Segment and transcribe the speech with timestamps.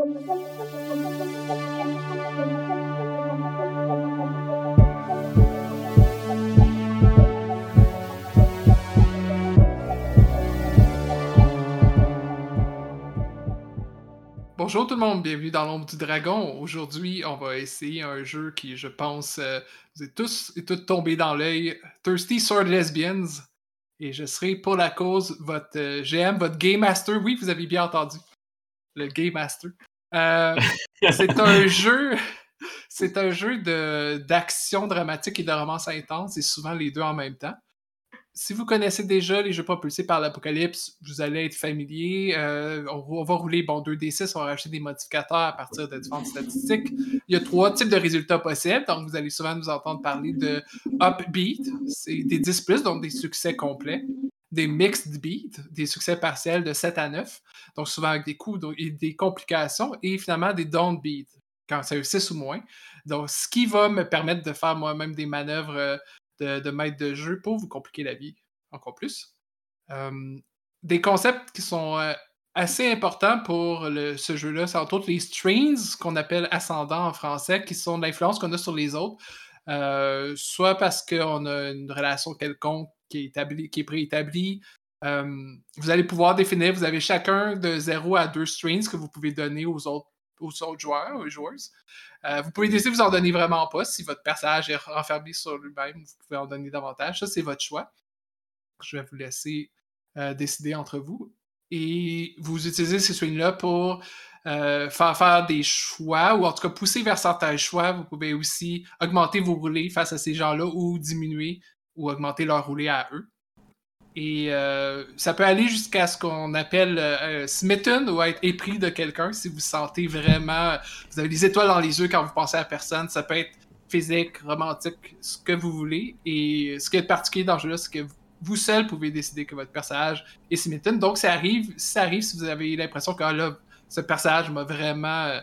[0.00, 0.16] Bonjour
[14.86, 16.58] tout le monde, bienvenue dans l'ombre du dragon.
[16.58, 19.60] Aujourd'hui, on va essayer un jeu qui, je pense, euh,
[19.96, 23.42] vous êtes tous et toutes tombés dans l'œil, Thirsty Sword Lesbians.
[23.98, 27.20] Et je serai pour la cause votre euh, GM, votre Game Master.
[27.22, 28.16] Oui, vous avez bien entendu.
[28.96, 29.70] Le Game Master.
[30.14, 30.56] Euh,
[31.10, 32.16] c'est un jeu.
[32.88, 33.58] C'est un jeu
[34.18, 37.54] d'action dramatique et de romance intense, et souvent les deux en même temps
[38.32, 42.34] si vous connaissez déjà les jeux propulsés par l'Apocalypse, vous allez être familier.
[42.36, 46.26] Euh, on, va rouler bon, 2D6, on va rajouter des modificateurs à partir de différentes
[46.26, 46.88] statistiques.
[47.28, 48.84] Il y a trois types de résultats possibles.
[48.86, 50.62] Donc, vous allez souvent nous entendre parler de
[51.02, 54.04] upbeat, c'est des 10 plus, donc des succès complets.
[54.52, 57.40] Des mixed beat, des succès partiels de 7 à 9,
[57.76, 61.28] donc souvent avec des coups et des complications, et finalement des down beat,
[61.68, 62.60] quand c'est 6 ou moins.
[63.06, 65.76] Donc, ce qui va me permettre de faire moi-même des manœuvres
[66.40, 68.34] euh, de, maître de jeu pour vous compliquer la vie
[68.72, 69.34] encore plus.
[70.82, 72.12] des concepts qui sont euh,
[72.54, 77.64] assez importants pour ce jeu-là, c'est entre autres les strains, qu'on appelle ascendants en français,
[77.64, 79.16] qui sont l'influence qu'on a sur les autres,
[79.68, 84.60] euh, soit parce qu'on a une relation quelconque qui est, établie, qui est préétablie.
[85.02, 89.32] vous allez pouvoir définir, vous avez chacun de 0 à 2 strains que vous pouvez
[89.32, 91.70] donner aux autres aux autres joueurs, aux joueuses.
[92.24, 93.84] Euh, vous pouvez décider de vous en donner vraiment pas.
[93.84, 97.20] Si votre personnage est renfermé sur lui-même, vous pouvez en donner davantage.
[97.20, 97.92] Ça, c'est votre choix.
[98.82, 99.70] Je vais vous laisser
[100.16, 101.32] euh, décider entre vous.
[101.70, 104.02] Et vous utilisez ces swings-là pour
[104.46, 107.92] euh, faire faire des choix, ou en tout cas pousser vers certains choix.
[107.92, 111.60] Vous pouvez aussi augmenter vos roulés face à ces gens-là ou diminuer
[111.96, 113.28] ou augmenter leur roulé à eux.
[114.16, 118.88] Et euh, ça peut aller jusqu'à ce qu'on appelle euh, smitten ou être épris de
[118.88, 120.76] quelqu'un si vous sentez vraiment.
[121.12, 123.08] Vous avez des étoiles dans les yeux quand vous pensez à personne.
[123.08, 123.52] Ça peut être
[123.88, 126.16] physique, romantique, ce que vous voulez.
[126.24, 128.14] Et ce qui est particulier dans le jeu-là, c'est que vous
[128.56, 130.98] seul pouvez décider que votre personnage est smitten.
[130.98, 133.56] Donc ça arrive, ça arrive si vous avez l'impression que ah, là,
[133.88, 135.24] ce personnage m'a vraiment.
[135.26, 135.40] Euh,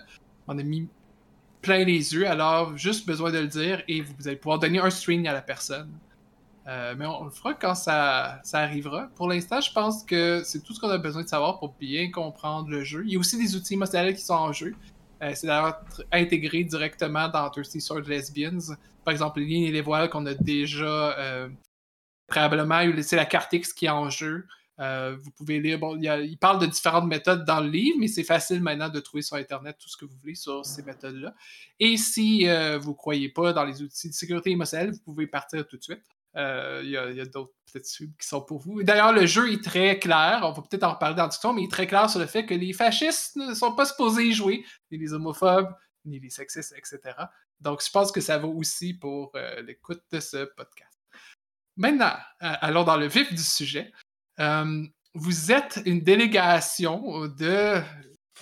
[0.47, 0.87] a mis
[1.61, 2.27] plein les yeux.
[2.27, 5.41] Alors, juste besoin de le dire et vous allez pouvoir donner un string à la
[5.41, 5.91] personne.
[6.67, 9.07] Euh, mais on, le fera quand ça, ça arrivera.
[9.15, 12.11] Pour l'instant, je pense que c'est tout ce qu'on a besoin de savoir pour bien
[12.11, 13.03] comprendre le jeu.
[13.05, 14.75] Il y a aussi des outils émotionnels qui sont en jeu.
[15.21, 15.81] Euh, c'est d'ailleurs
[16.11, 18.75] intégré directement dans Thirsty Sword Lesbians.
[19.05, 21.47] Par exemple, les lignes et les voiles qu'on a déjà euh,
[22.27, 22.81] préalablement.
[23.01, 24.45] C'est la carte X qui est en jeu.
[24.77, 25.79] vous pouvez lire.
[25.79, 29.23] Bon, il, parle de différentes méthodes dans le livre, mais c'est facile maintenant de trouver
[29.23, 31.33] sur Internet tout ce que vous voulez sur ces méthodes-là.
[31.79, 35.67] Et si vous ne croyez pas dans les outils de sécurité émotionnelle, vous pouvez partir
[35.67, 36.03] tout de suite.
[36.37, 38.83] Euh, il y a, d'autres peut-être qui sont pour vous.
[38.83, 40.41] D'ailleurs, le jeu est très clair.
[40.43, 42.27] On va peut-être en reparler dans le discussion, mais il est très clair sur le
[42.27, 45.73] fait que les fascistes ne sont pas supposés y jouer, ni les homophobes,
[46.05, 47.15] ni les sexistes, etc.
[47.59, 50.86] Donc, je pense que ça vaut aussi pour euh, l'écoute de ce podcast.
[51.77, 53.91] Maintenant, euh, allons dans le vif du sujet.
[55.13, 57.81] vous êtes une délégation de.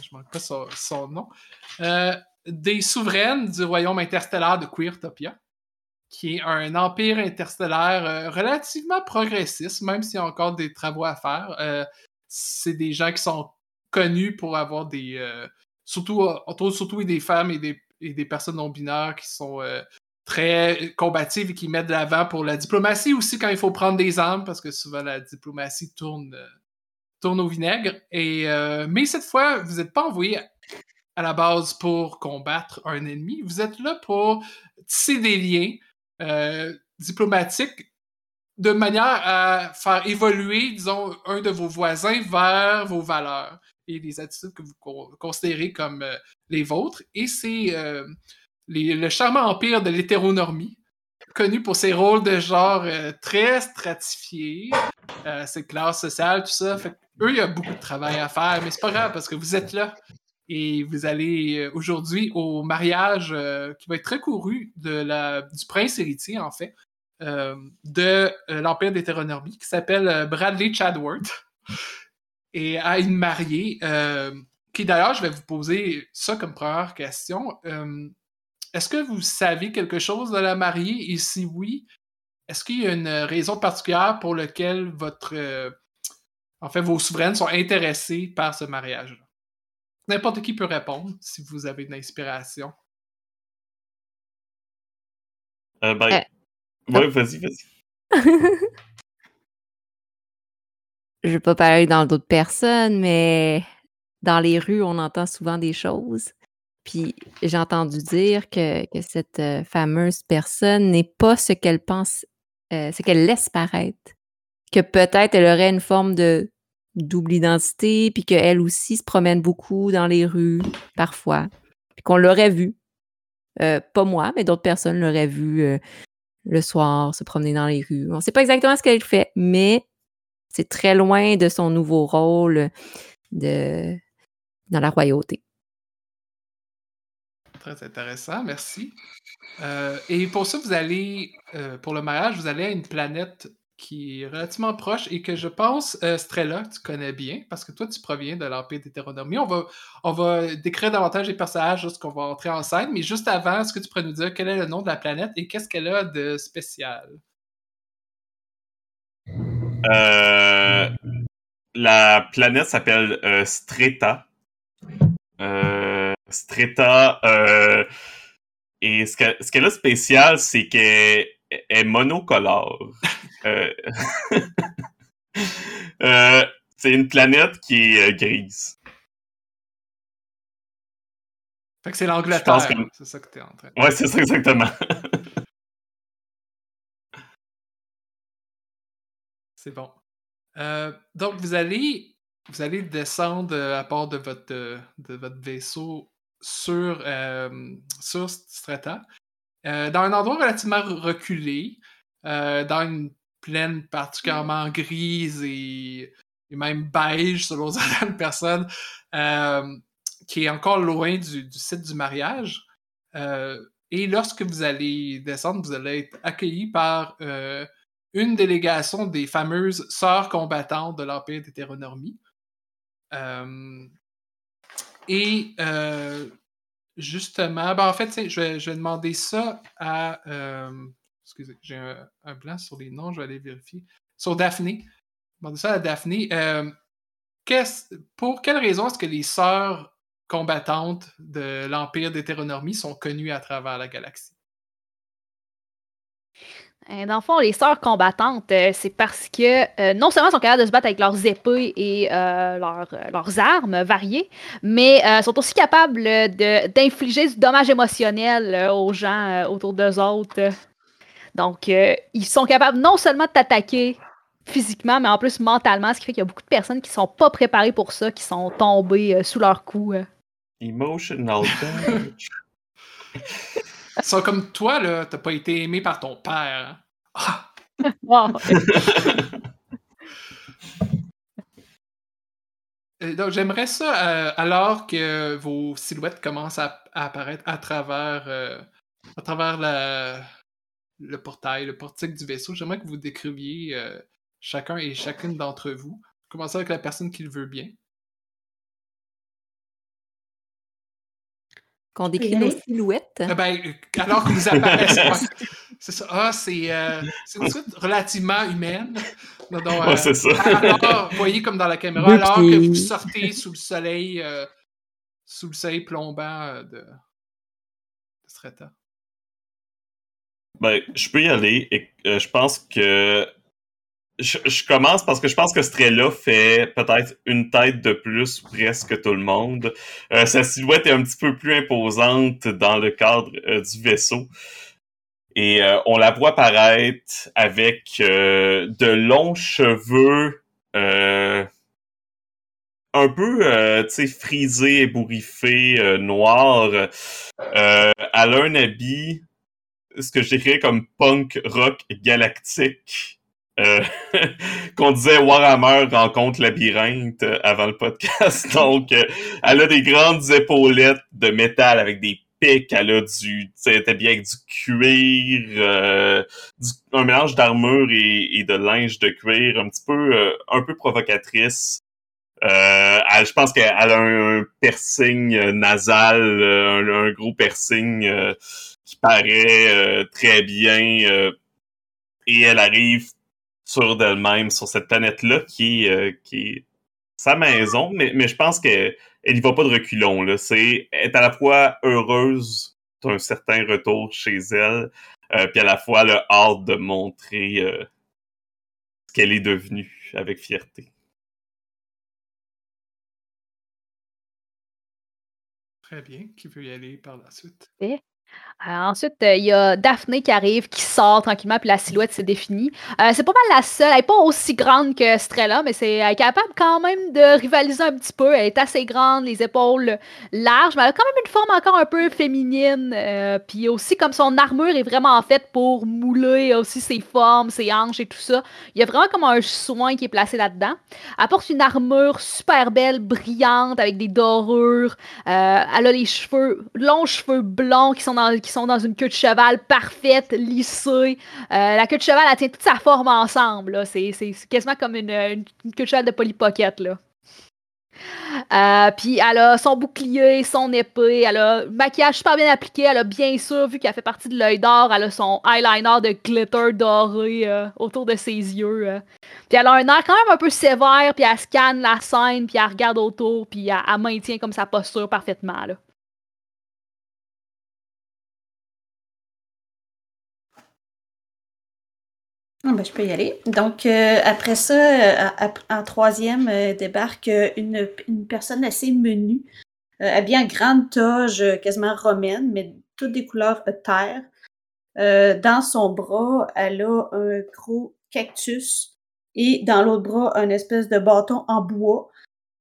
[0.01, 1.29] Je ne manque pas son, nom.
[2.45, 5.37] des souveraines du royaume interstellaire de Queertopia
[6.09, 11.05] qui est un empire interstellaire euh, relativement progressiste, même s'il y a encore des travaux
[11.05, 11.55] à faire.
[11.59, 11.85] Euh,
[12.27, 13.49] c'est des gens qui sont
[13.91, 15.17] connus pour avoir des.
[15.17, 15.47] Euh,
[15.83, 16.27] surtout,
[16.71, 19.61] surtout des femmes et des, et des personnes non binaires qui sont
[20.25, 23.97] très combatives et qui mettent de l'avant pour la diplomatie aussi quand il faut prendre
[23.97, 26.35] des armes, parce que souvent la diplomatie tourne,
[27.21, 27.95] tourne au vinaigre.
[28.11, 28.47] Et,
[28.89, 30.39] mais cette fois, vous n'êtes pas envoyé
[31.15, 34.43] à la base pour combattre un ennemi, vous êtes là pour
[34.87, 35.75] tisser des liens
[36.21, 37.93] euh, diplomatique
[38.57, 44.19] de manière à faire évoluer, disons, un de vos voisins vers vos valeurs et les
[44.19, 44.73] attitudes que vous
[45.19, 46.15] considérez comme euh,
[46.49, 47.03] les vôtres.
[47.13, 47.75] Et c'est
[48.69, 50.77] euh, le charmant empire de l'hétéronormie,
[51.33, 52.85] connu pour ses rôles de genre
[53.21, 54.71] très stratifiés,
[55.45, 56.77] ses classes sociales, tout ça.
[57.21, 59.35] Eux, il y a beaucoup de travail à faire, mais c'est pas grave parce que
[59.35, 59.93] vous êtes là
[60.47, 65.41] et vous allez euh, aujourd'hui au mariage euh, qui va être très couru de la,
[65.41, 66.75] du prince héritier, en fait,
[67.21, 71.45] euh, de l'Empire d'hétéronormie, qui s'appelle Bradley Chadworth,
[72.53, 73.79] et à une mariée,
[74.73, 77.57] qui d'ailleurs, je vais vous poser ça comme première question.
[78.75, 81.13] Est-ce que vous savez quelque chose de la mariée?
[81.13, 81.87] Et si oui,
[82.49, 85.33] est-ce qu'il y a une raison particulière pour laquelle votre,
[86.59, 89.25] en fait, vos souveraines sont intéressées par ce mariage-là?
[90.09, 92.73] N'importe qui peut répondre si vous avez une inspiration.
[95.85, 96.19] Euh, ben, euh,
[96.93, 98.11] ouais, vas-y, vas-y.
[101.23, 103.63] je vais pas parler dans d'autres personnes, mais
[104.21, 106.33] dans les rues, on entend souvent des choses.
[106.85, 112.25] Puis j'ai entendu dire que, cette euh, fameuse personne n'est pas ce qu'elle pense,
[112.71, 114.13] euh, ce qu'elle laisse paraître.
[114.71, 116.51] Que peut-être elle aurait une forme de
[116.95, 120.61] double identité, puis qu'elle aussi se promène beaucoup dans les rues,
[120.95, 121.47] parfois.
[121.95, 122.77] Puis qu'on l'aurait vu.
[123.61, 125.79] Euh, pas moi, mais d'autres personnes l'auraient vu
[126.45, 128.11] le soir se promener dans les rues.
[128.11, 129.85] On ne sait pas exactement ce qu'elle fait, mais
[130.49, 132.69] c'est très loin de son nouveau rôle
[133.31, 133.95] de,
[134.69, 135.44] dans la royauté.
[137.65, 138.93] Très intéressant, merci.
[139.59, 143.47] Euh, et pour ça, vous allez, euh, pour le mariage, vous allez à une planète
[143.75, 147.71] qui est relativement proche et que je pense, euh, Strella, tu connais bien, parce que
[147.71, 149.39] toi, tu proviens de l'Empire d'Hétéronomie.
[149.39, 149.65] On va,
[150.03, 153.73] on va décrire davantage les personnages lorsqu'on va entrer en scène, mais juste avant, est-ce
[153.73, 155.87] que tu pourrais nous dire quel est le nom de la planète et qu'est-ce qu'elle
[155.87, 157.09] a de spécial?
[161.73, 164.27] la planète s'appelle Streta.
[165.41, 165.74] Euh,
[166.35, 167.83] Streta, euh,
[168.81, 172.91] et ce qu'elle ce a de spécial, c'est qu'elle est monocolore.
[176.01, 176.43] Euh,
[176.77, 178.79] c'est une planète qui est grise.
[181.83, 182.59] Fait que c'est l'Angleterre,
[182.91, 184.65] c'est ça que t'es en train Ouais, c'est ça exactement.
[189.55, 189.89] c'est bon.
[191.15, 192.15] donc, vous allez
[192.49, 196.11] vous allez descendre euh, à part de votre, euh, de votre vaisseau
[196.45, 199.01] sur, euh, sur Strata,
[199.63, 201.79] dans un endroit relativement reculé,
[202.23, 203.11] dans une
[203.41, 206.13] plaine particulièrement grise et,
[206.51, 208.67] même beige selon certaines personnes,
[210.27, 212.63] qui est encore loin du, site du mariage.
[213.15, 217.17] et lorsque vous allez descendre, vous allez être accueilli par
[218.15, 222.17] une délégation des fameuses sœurs combattantes de l'Empire d'hétéronormie.
[223.13, 223.87] Euh,
[225.07, 226.29] et euh,
[226.97, 230.21] justement, ben en fait, je vais, demander ça à.
[230.27, 230.87] Euh,
[231.23, 233.83] excusez, j'ai un, blanc sur les noms, je vais aller vérifier.
[234.17, 234.85] Sur Daphné.
[235.41, 236.29] Demander ça à Daphné.
[238.15, 239.93] pour quelle raison est-ce que les sœurs
[240.27, 244.35] combattantes de l'Empire d'hétéronormie sont connues à travers la galaxie?
[246.91, 250.39] Euh, dans le fond, les sœurs combattantes, euh, c'est parce que euh, non seulement sont
[250.39, 254.29] capables de se battre avec leurs épées et leurs armes variées,
[254.61, 260.51] mais sont aussi capables d'infliger du dommage émotionnel aux gens autour d'eux autres.
[261.33, 263.97] Donc, ils sont capables non seulement de t'attaquer
[264.45, 266.91] physiquement, mais en plus mentalement, ce qui fait qu'il y a beaucoup de personnes qui
[266.91, 269.93] sont pas préparées pour ça, qui sont tombées sous leur coup.
[270.61, 272.29] Emotional damage.
[274.01, 276.83] Ça, comme toi, là, t'as pas été aimé par ton père.
[277.13, 277.51] Ah!
[283.15, 288.61] donc, j'aimerais ça, euh, alors que vos silhouettes commencent à, apparaître à travers, euh,
[289.17, 289.57] à travers
[290.99, 293.99] le portail, le portique du vaisseau, j'aimerais que vous décriviez euh,
[294.39, 296.01] chacun et chacune d'entre vous.
[296.29, 297.67] Commencer avec la personne qui le veut bien.
[301.95, 303.21] Qu'on décrit nos silhouettes.
[303.21, 305.27] Eh ben, euh, alors que vous apparaissez.
[305.79, 306.05] c'est ça.
[306.09, 307.01] Ah, c'est euh,
[307.35, 308.97] une suite relativement humaine.
[309.53, 310.29] Euh, c'est ça.
[310.41, 314.21] Alors, voyez comme dans la caméra, alors que vous sortez sous le soleil,
[315.25, 316.85] sous le soleil plombant de, de
[318.27, 318.73] Strata.
[320.59, 323.25] Ben, je peux y aller et je pense que
[324.19, 329.01] je, commence parce que je pense que Strella fait peut-être une tête de plus presque
[329.01, 329.73] tout le monde.
[330.13, 334.27] Euh, sa silhouette est un petit peu plus imposante dans le cadre euh, du vaisseau.
[335.35, 340.41] Et euh, on la voit paraître avec de longs cheveux
[342.93, 344.07] un peu, tu sais,
[345.99, 346.71] noirs.
[347.53, 349.21] elle a un habit,
[349.99, 353.19] ce que je comme punk rock galactique.
[353.59, 353.81] Euh,
[354.75, 358.51] qu'on disait Warhammer rencontre labyrinthe euh, avant le podcast.
[358.53, 359.03] Donc, euh,
[359.43, 362.73] elle a des grandes épaulettes de métal avec des pics.
[362.73, 366.25] Elle a du, elle bien avec du cuir,
[366.91, 371.81] un mélange d'armure et, de linge de cuir, un petit peu, un peu provocatrice.
[372.41, 378.05] je pense qu'elle a un, piercing nasal, un, gros piercing
[378.83, 380.77] qui paraît très bien.
[382.27, 383.14] et elle arrive
[383.65, 386.65] sur d'elle-même, sur cette planète-là, qui, euh, qui est
[387.17, 388.95] sa maison, mais, mais je pense qu'elle
[389.25, 390.23] n'y va pas de reculons.
[390.23, 390.37] Là.
[390.37, 394.91] C'est, est à la fois heureuse d'un certain retour chez elle,
[395.33, 397.83] euh, puis à la fois le hâte de montrer euh,
[399.07, 400.91] ce qu'elle est devenue avec fierté.
[405.81, 406.27] Très bien.
[406.35, 407.71] Qui veut y aller par la suite?
[407.79, 407.99] Et
[408.67, 412.13] euh, ensuite, euh, il y a Daphné qui arrive, qui sort tranquillement, puis la silhouette
[412.13, 412.71] s'est définie.
[412.99, 413.89] Euh, c'est pas mal la seule.
[413.89, 417.39] Elle n'est pas aussi grande que Strella, mais c'est elle est capable quand même de
[417.39, 418.33] rivaliser un petit peu.
[418.33, 419.99] Elle est assez grande, les épaules
[420.31, 422.95] larges, mais elle a quand même une forme encore un peu féminine.
[423.47, 427.99] puis aussi, comme son armure est vraiment faite pour mouler aussi ses formes, ses hanches
[427.99, 428.41] et tout ça,
[428.73, 430.73] il y a vraiment comme un soin qui est placé là-dedans.
[431.19, 434.95] Elle porte une armure super belle, brillante, avec des dorures.
[435.25, 439.07] elle a les cheveux, longs cheveux blonds qui sont dans qui sont dans une queue
[439.07, 441.17] de cheval parfaite, lissée.
[441.51, 443.85] Euh, la queue de cheval, elle tient toute sa forme ensemble.
[443.85, 444.11] C'est,
[444.49, 445.45] quasiment comme une,
[445.75, 446.79] queue de cheval de Polly Pocket.
[446.79, 446.97] Là.
[448.53, 452.83] Euh, puis elle a son bouclier, son épée, elle a un maquillage super bien appliqué,
[452.83, 456.01] elle a bien sûr, vu qu'elle fait partie de l'œil d'or, elle a son eyeliner
[456.01, 459.01] de glitter doré euh, autour de ses yeux.
[459.49, 462.47] Puis elle a un air quand même un peu sévère, puis elle scanne la scène,
[462.47, 465.65] puis elle regarde autour, puis elle, maintient comme sa posture parfaitement.
[472.73, 473.39] Ben, je peux y aller.
[473.45, 477.87] Donc, euh, après ça, euh, en troisième, euh, débarque une,
[478.27, 479.43] personne assez menue,
[479.99, 484.23] habillée en grande toge, quasiment romaine, mais toutes des couleurs terre.
[484.97, 488.97] dans son bras, elle a un gros cactus
[489.35, 492.09] et dans l'autre bras, un espèce de bâton en bois.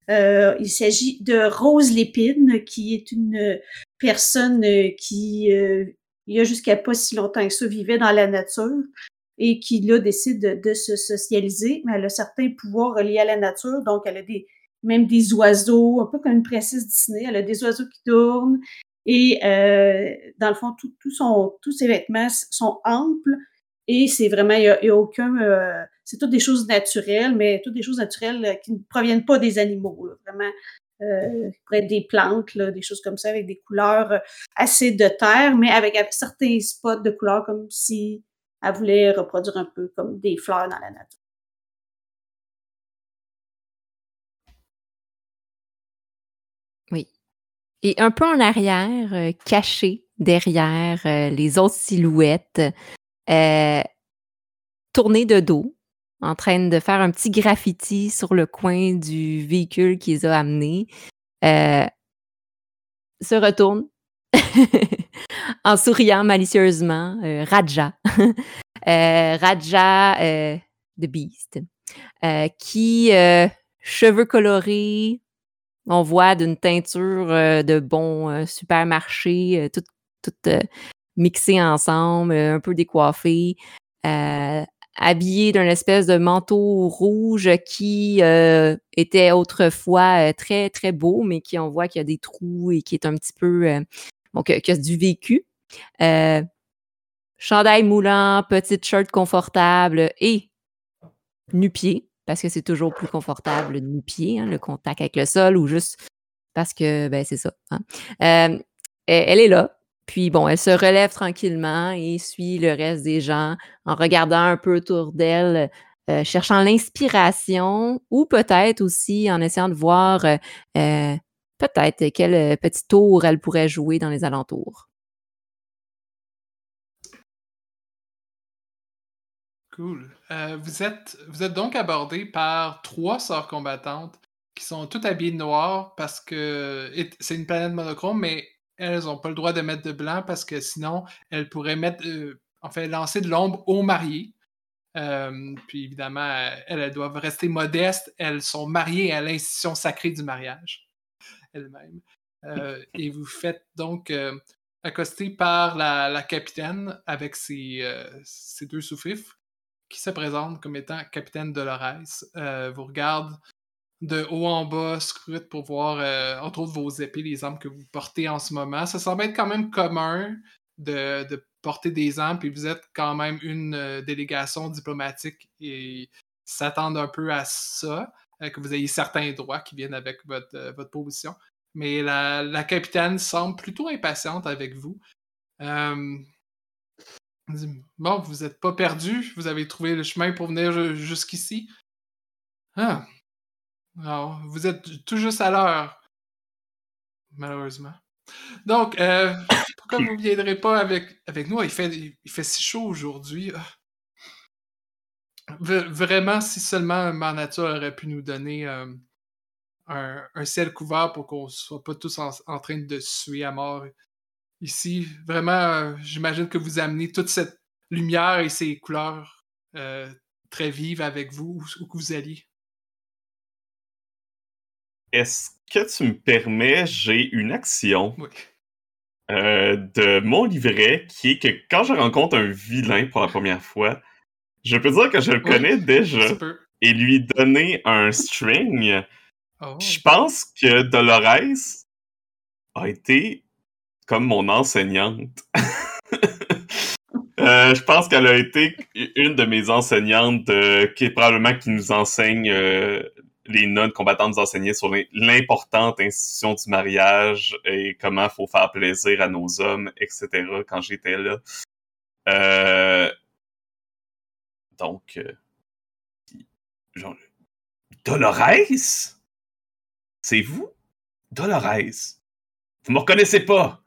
[0.09, 3.61] il s'agit de Rose Lépine, qui est une
[3.99, 4.63] personne
[4.99, 5.97] qui, il
[6.37, 8.83] y a jusqu'à pas si longtemps que ça, vivait dans la nature
[9.39, 13.37] et qui, là, décide de, se socialiser, mais elle a certains pouvoirs reliés à la
[13.37, 14.47] nature, donc elle a des,
[14.83, 18.61] même des oiseaux, un peu comme une princesse Disney, elle a des oiseaux qui tournent,
[19.07, 23.37] et euh, dans le fond, tout, tout son, tous ses vêtements sont amples,
[23.87, 27.75] et c'est vraiment, il n'y a, aucun, euh, c'est toutes des choses naturelles, mais toutes
[27.75, 30.51] des choses naturelles qui ne proviennent pas des animaux, vraiment.
[31.03, 34.23] Euh, des plantes, là, des choses comme ça, avec des couleurs
[34.55, 38.23] assez de terre, mais avec certains spots de couleurs comme si
[38.65, 41.21] elle voulait reproduire un peu comme des fleurs dans la nature.
[46.91, 47.09] Oui.
[47.83, 52.63] Et un peu en arrière, euh, caché derrière euh, les autres silhouettes,
[53.31, 53.83] euh,
[54.93, 55.77] tourné de dos,
[56.21, 60.39] en train de faire un petit graffiti sur le coin du véhicule qui les a
[60.39, 60.87] amenés,
[61.43, 63.87] se retourne
[65.65, 67.95] en souriant malicieusement, euh, Raja.
[68.87, 70.59] Euh, Raja euh,
[71.01, 71.59] The Beast,
[72.59, 73.11] qui,
[73.81, 75.23] cheveux colorés,
[75.87, 79.81] on voit d'une teinture de bon supermarché, tout,
[80.21, 80.51] tout
[81.17, 83.57] mixé ensemble, un peu décoiffé,
[84.03, 88.21] habillé d'un espèce de manteau rouge qui
[88.95, 92.83] était autrefois très, très beau, mais qui on voit qu'il y a des trous et
[92.83, 93.83] qui est un petit peu
[94.35, 95.47] donc, qui a du vécu.
[96.03, 96.43] Euh,
[97.39, 100.51] chandail moulant, petite shirt confortable et
[101.53, 105.67] nu-pied, parce que c'est toujours plus confortable nu-pied, hein, le contact avec le sol, ou
[105.67, 106.09] juste
[106.55, 107.53] parce que, ben, c'est ça.
[107.71, 107.81] Hein.
[108.23, 108.59] Euh,
[109.07, 109.77] elle est là.
[110.07, 114.57] Puis bon, elle se relève tranquillement et suit le reste des gens en regardant un
[114.57, 115.71] peu autour d'elle,
[116.11, 120.25] euh, cherchant l'inspiration ou peut-être aussi en essayant de voir
[121.69, 124.89] peut-être quel euh, petit tour elle pourrait jouer dans les alentours?
[129.73, 130.09] Cool.
[130.31, 131.17] Euh, vous, êtes,
[131.53, 134.21] donc abordé par trois sœurs combattantes
[134.55, 139.19] qui sont toutes habillées de noir parce que c'est une planète monochrome, mais elles n'ont
[139.19, 142.41] pas le droit de mettre de blanc parce que sinon, elles pourraient mettre, euh,
[142.87, 144.33] lancer de l'ombre aux mariés.
[145.67, 148.15] puis évidemment, elles, elles, doivent rester modestes.
[148.19, 150.84] Elles sont mariées à l'institution sacrée du mariage
[151.55, 152.01] elle-même.
[152.45, 154.39] Euh, et vous faites donc euh,
[154.83, 158.23] accoster par la, capitaine avec ses, euh,
[158.63, 159.39] deux sous-fifs
[159.89, 162.25] qui se présente comme étant capitaine Dolores.
[162.75, 163.39] vous regarde
[164.01, 167.85] de haut en bas, scrute pour voir, entre autres, vos épées, les armes que vous
[167.93, 168.87] portez en ce moment.
[168.87, 170.37] Ça semble être quand même commun
[170.79, 176.11] de, de porter des armes, puis vous êtes quand même une délégation diplomatique et
[176.45, 178.13] s'attendent un peu à ça.
[178.45, 181.35] Euh, que vous ayez certains droits qui viennent avec votre, euh, votre position.
[181.75, 185.01] Mais la, capitaine semble plutôt impatiente avec vous.
[185.61, 186.19] Euh,
[187.99, 191.69] bon, vous n'êtes pas perdu, vous avez trouvé le chemin pour venir jusqu'ici.
[192.77, 193.07] Ah.
[193.97, 196.01] vous êtes tout juste à l'heure.
[197.37, 197.95] Malheureusement.
[198.67, 198.97] Donc,
[199.77, 201.61] pourquoi vous ne viendrez pas avec, avec nous?
[201.63, 201.89] Il fait,
[202.25, 203.51] il fait si chaud aujourd'hui.
[203.53, 203.67] Ah.
[205.61, 208.87] Vraiment, si seulement ma nature aurait pu nous donner euh,
[209.87, 213.53] un, un ciel couvert pour qu'on soit pas tous en, en train de suer à
[213.53, 213.85] mort
[214.61, 215.07] ici.
[215.27, 217.61] Vraiment, euh, j'imagine que vous amenez toute cette
[217.91, 219.45] lumière et ces couleurs
[219.77, 220.11] euh,
[220.49, 222.45] très vives avec vous, où que vous alliez.
[225.13, 228.29] Est-ce que tu me permets, j'ai une action Oui.
[229.29, 234.01] de mon livret qui est que quand je rencontre un vilain pour la première fois,
[234.65, 235.51] je peux dire que je le Oui.
[235.51, 236.29] connais déjà
[236.81, 239.03] et lui donner un string.
[239.61, 239.77] Oh.
[239.81, 241.85] Je pense que Dolores
[242.75, 243.45] a été
[244.07, 245.31] comme mon enseignante.
[247.41, 248.77] Euh, je pense qu'elle a été
[249.17, 253.03] une de mes enseignantes euh, qui est probablement qui nous enseigne euh,
[253.47, 259.21] les nonnes combattantes nous enseignaient sur l'importante institution du mariage et comment faut faire plaisir
[259.21, 260.29] à nos hommes, etc.
[260.67, 261.39] quand j'étais là.
[262.29, 263.11] Euh,
[264.79, 265.33] donc, euh,
[266.95, 267.17] genre,
[268.05, 269.17] Dolores?
[270.23, 270.71] C'est vous?
[271.31, 272.19] Dolores?
[272.85, 273.83] Vous me reconnaissez pas?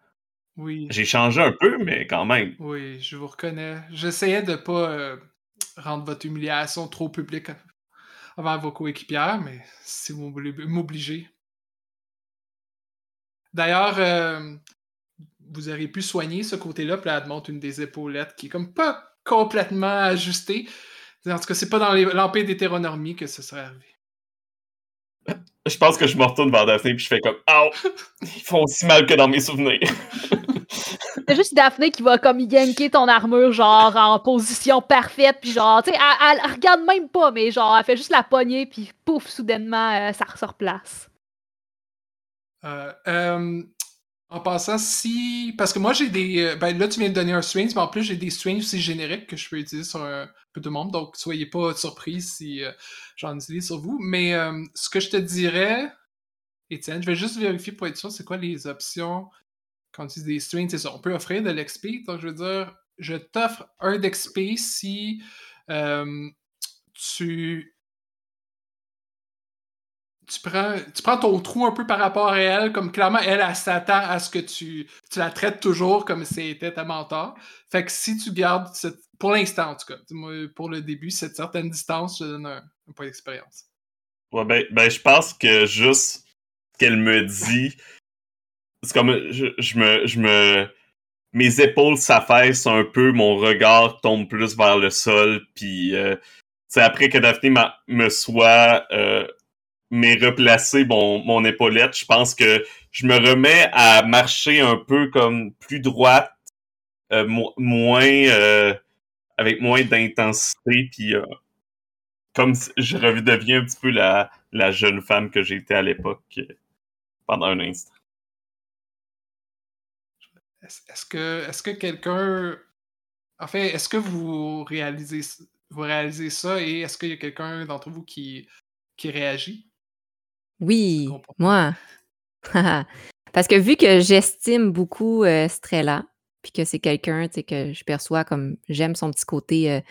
[0.57, 0.87] Oui.
[0.89, 2.55] J'ai changé un peu, mais quand même.
[2.59, 3.77] Oui, je vous reconnais.
[3.91, 5.17] J'essayais de pas euh,
[5.77, 7.51] rendre votre humiliation trop publique
[8.37, 11.29] avant vos coéquipières, mais si vous voulez m'obliger.
[13.53, 14.55] D'ailleurs, euh,
[15.51, 18.47] vous auriez pu soigner ce côté-là, puis là, elle te montre une des épaulettes qui
[18.47, 20.67] est comme pas complètement ajustée.
[21.27, 23.85] En tout cas, c'est pas dans les- l'Empire d'hétéronormie que ce serait arrivé.
[25.67, 27.69] Je pense que je me retourne vers Daphné puis je fais comme Ow!
[28.21, 29.81] Ils font aussi mal que dans mes souvenirs.
[31.27, 35.83] C'est juste Daphné qui va comme yanker ton armure, genre en position parfaite, puis genre,
[35.83, 38.91] tu sais, elle, elle regarde même pas, mais genre, elle fait juste la poignée, puis
[39.03, 41.09] pouf, soudainement, euh, ça se replace.
[42.63, 43.61] Euh, euh,
[44.29, 45.53] en passant, si.
[45.57, 46.39] Parce que moi, j'ai des.
[46.39, 48.59] euh, Ben là, tu viens de donner un strange, mais en plus, j'ai des strange
[48.59, 50.91] aussi génériques que je peux utiliser sur un peu de monde.
[50.91, 52.71] Donc, soyez pas surpris si euh,
[53.15, 53.97] j'en utilise sur vous.
[54.01, 55.91] Mais euh, ce que je te dirais,
[56.69, 59.29] Étienne, je vais juste vérifier pour être sûr, c'est quoi les options
[59.93, 60.69] quand on utilise des strings.
[60.69, 61.87] C'est ça, on peut offrir de l'XP.
[62.07, 65.23] Donc, je veux dire, je t'offre un d'XP si
[65.69, 66.29] euh,
[66.93, 67.76] tu
[70.27, 73.55] tu prends, tu prends ton trou un peu par rapport à elle, comme clairement, elle,
[73.55, 77.35] s'attend à ce que tu, tu la traites toujours comme si elle était ta mentor.
[77.71, 79.99] Fait que si tu gardes, cette, pour l'instant en tout cas,
[80.55, 83.65] pour le début, cette certaine distance, je donne un, un point d'expérience.
[84.33, 86.25] Ouais, ben, ben, je pense que juste
[86.73, 87.77] ce qu'elle me dit,
[88.83, 90.67] c'est comme je, je me, je me.
[91.33, 96.15] Mes épaules s'affaissent un peu, mon regard tombe plus vers le sol, puis euh,
[96.67, 97.53] c'est après que Daphné
[97.87, 99.27] me soit euh,
[99.89, 105.09] m'ait replacé mon, mon épaulette, je pense que je me remets à marcher un peu
[105.09, 106.31] comme plus droite,
[107.13, 108.73] euh, mo- moins euh,
[109.37, 111.25] avec moins d'intensité, puis euh,
[112.33, 116.39] comme je redeviens un petit peu la, la jeune femme que j'étais à l'époque
[117.25, 117.93] pendant un instant.
[120.61, 122.57] Est-ce que, est-ce que quelqu'un.
[123.39, 125.21] En fait, est-ce que vous réalisez,
[125.69, 128.47] vous réalisez ça et est-ce qu'il y a quelqu'un d'entre vous qui,
[128.97, 129.66] qui réagit?
[130.59, 131.73] Oui, moi.
[133.33, 136.05] Parce que vu que j'estime beaucoup euh, Strella,
[136.41, 139.81] puis que c'est quelqu'un que je perçois comme j'aime son petit côté euh,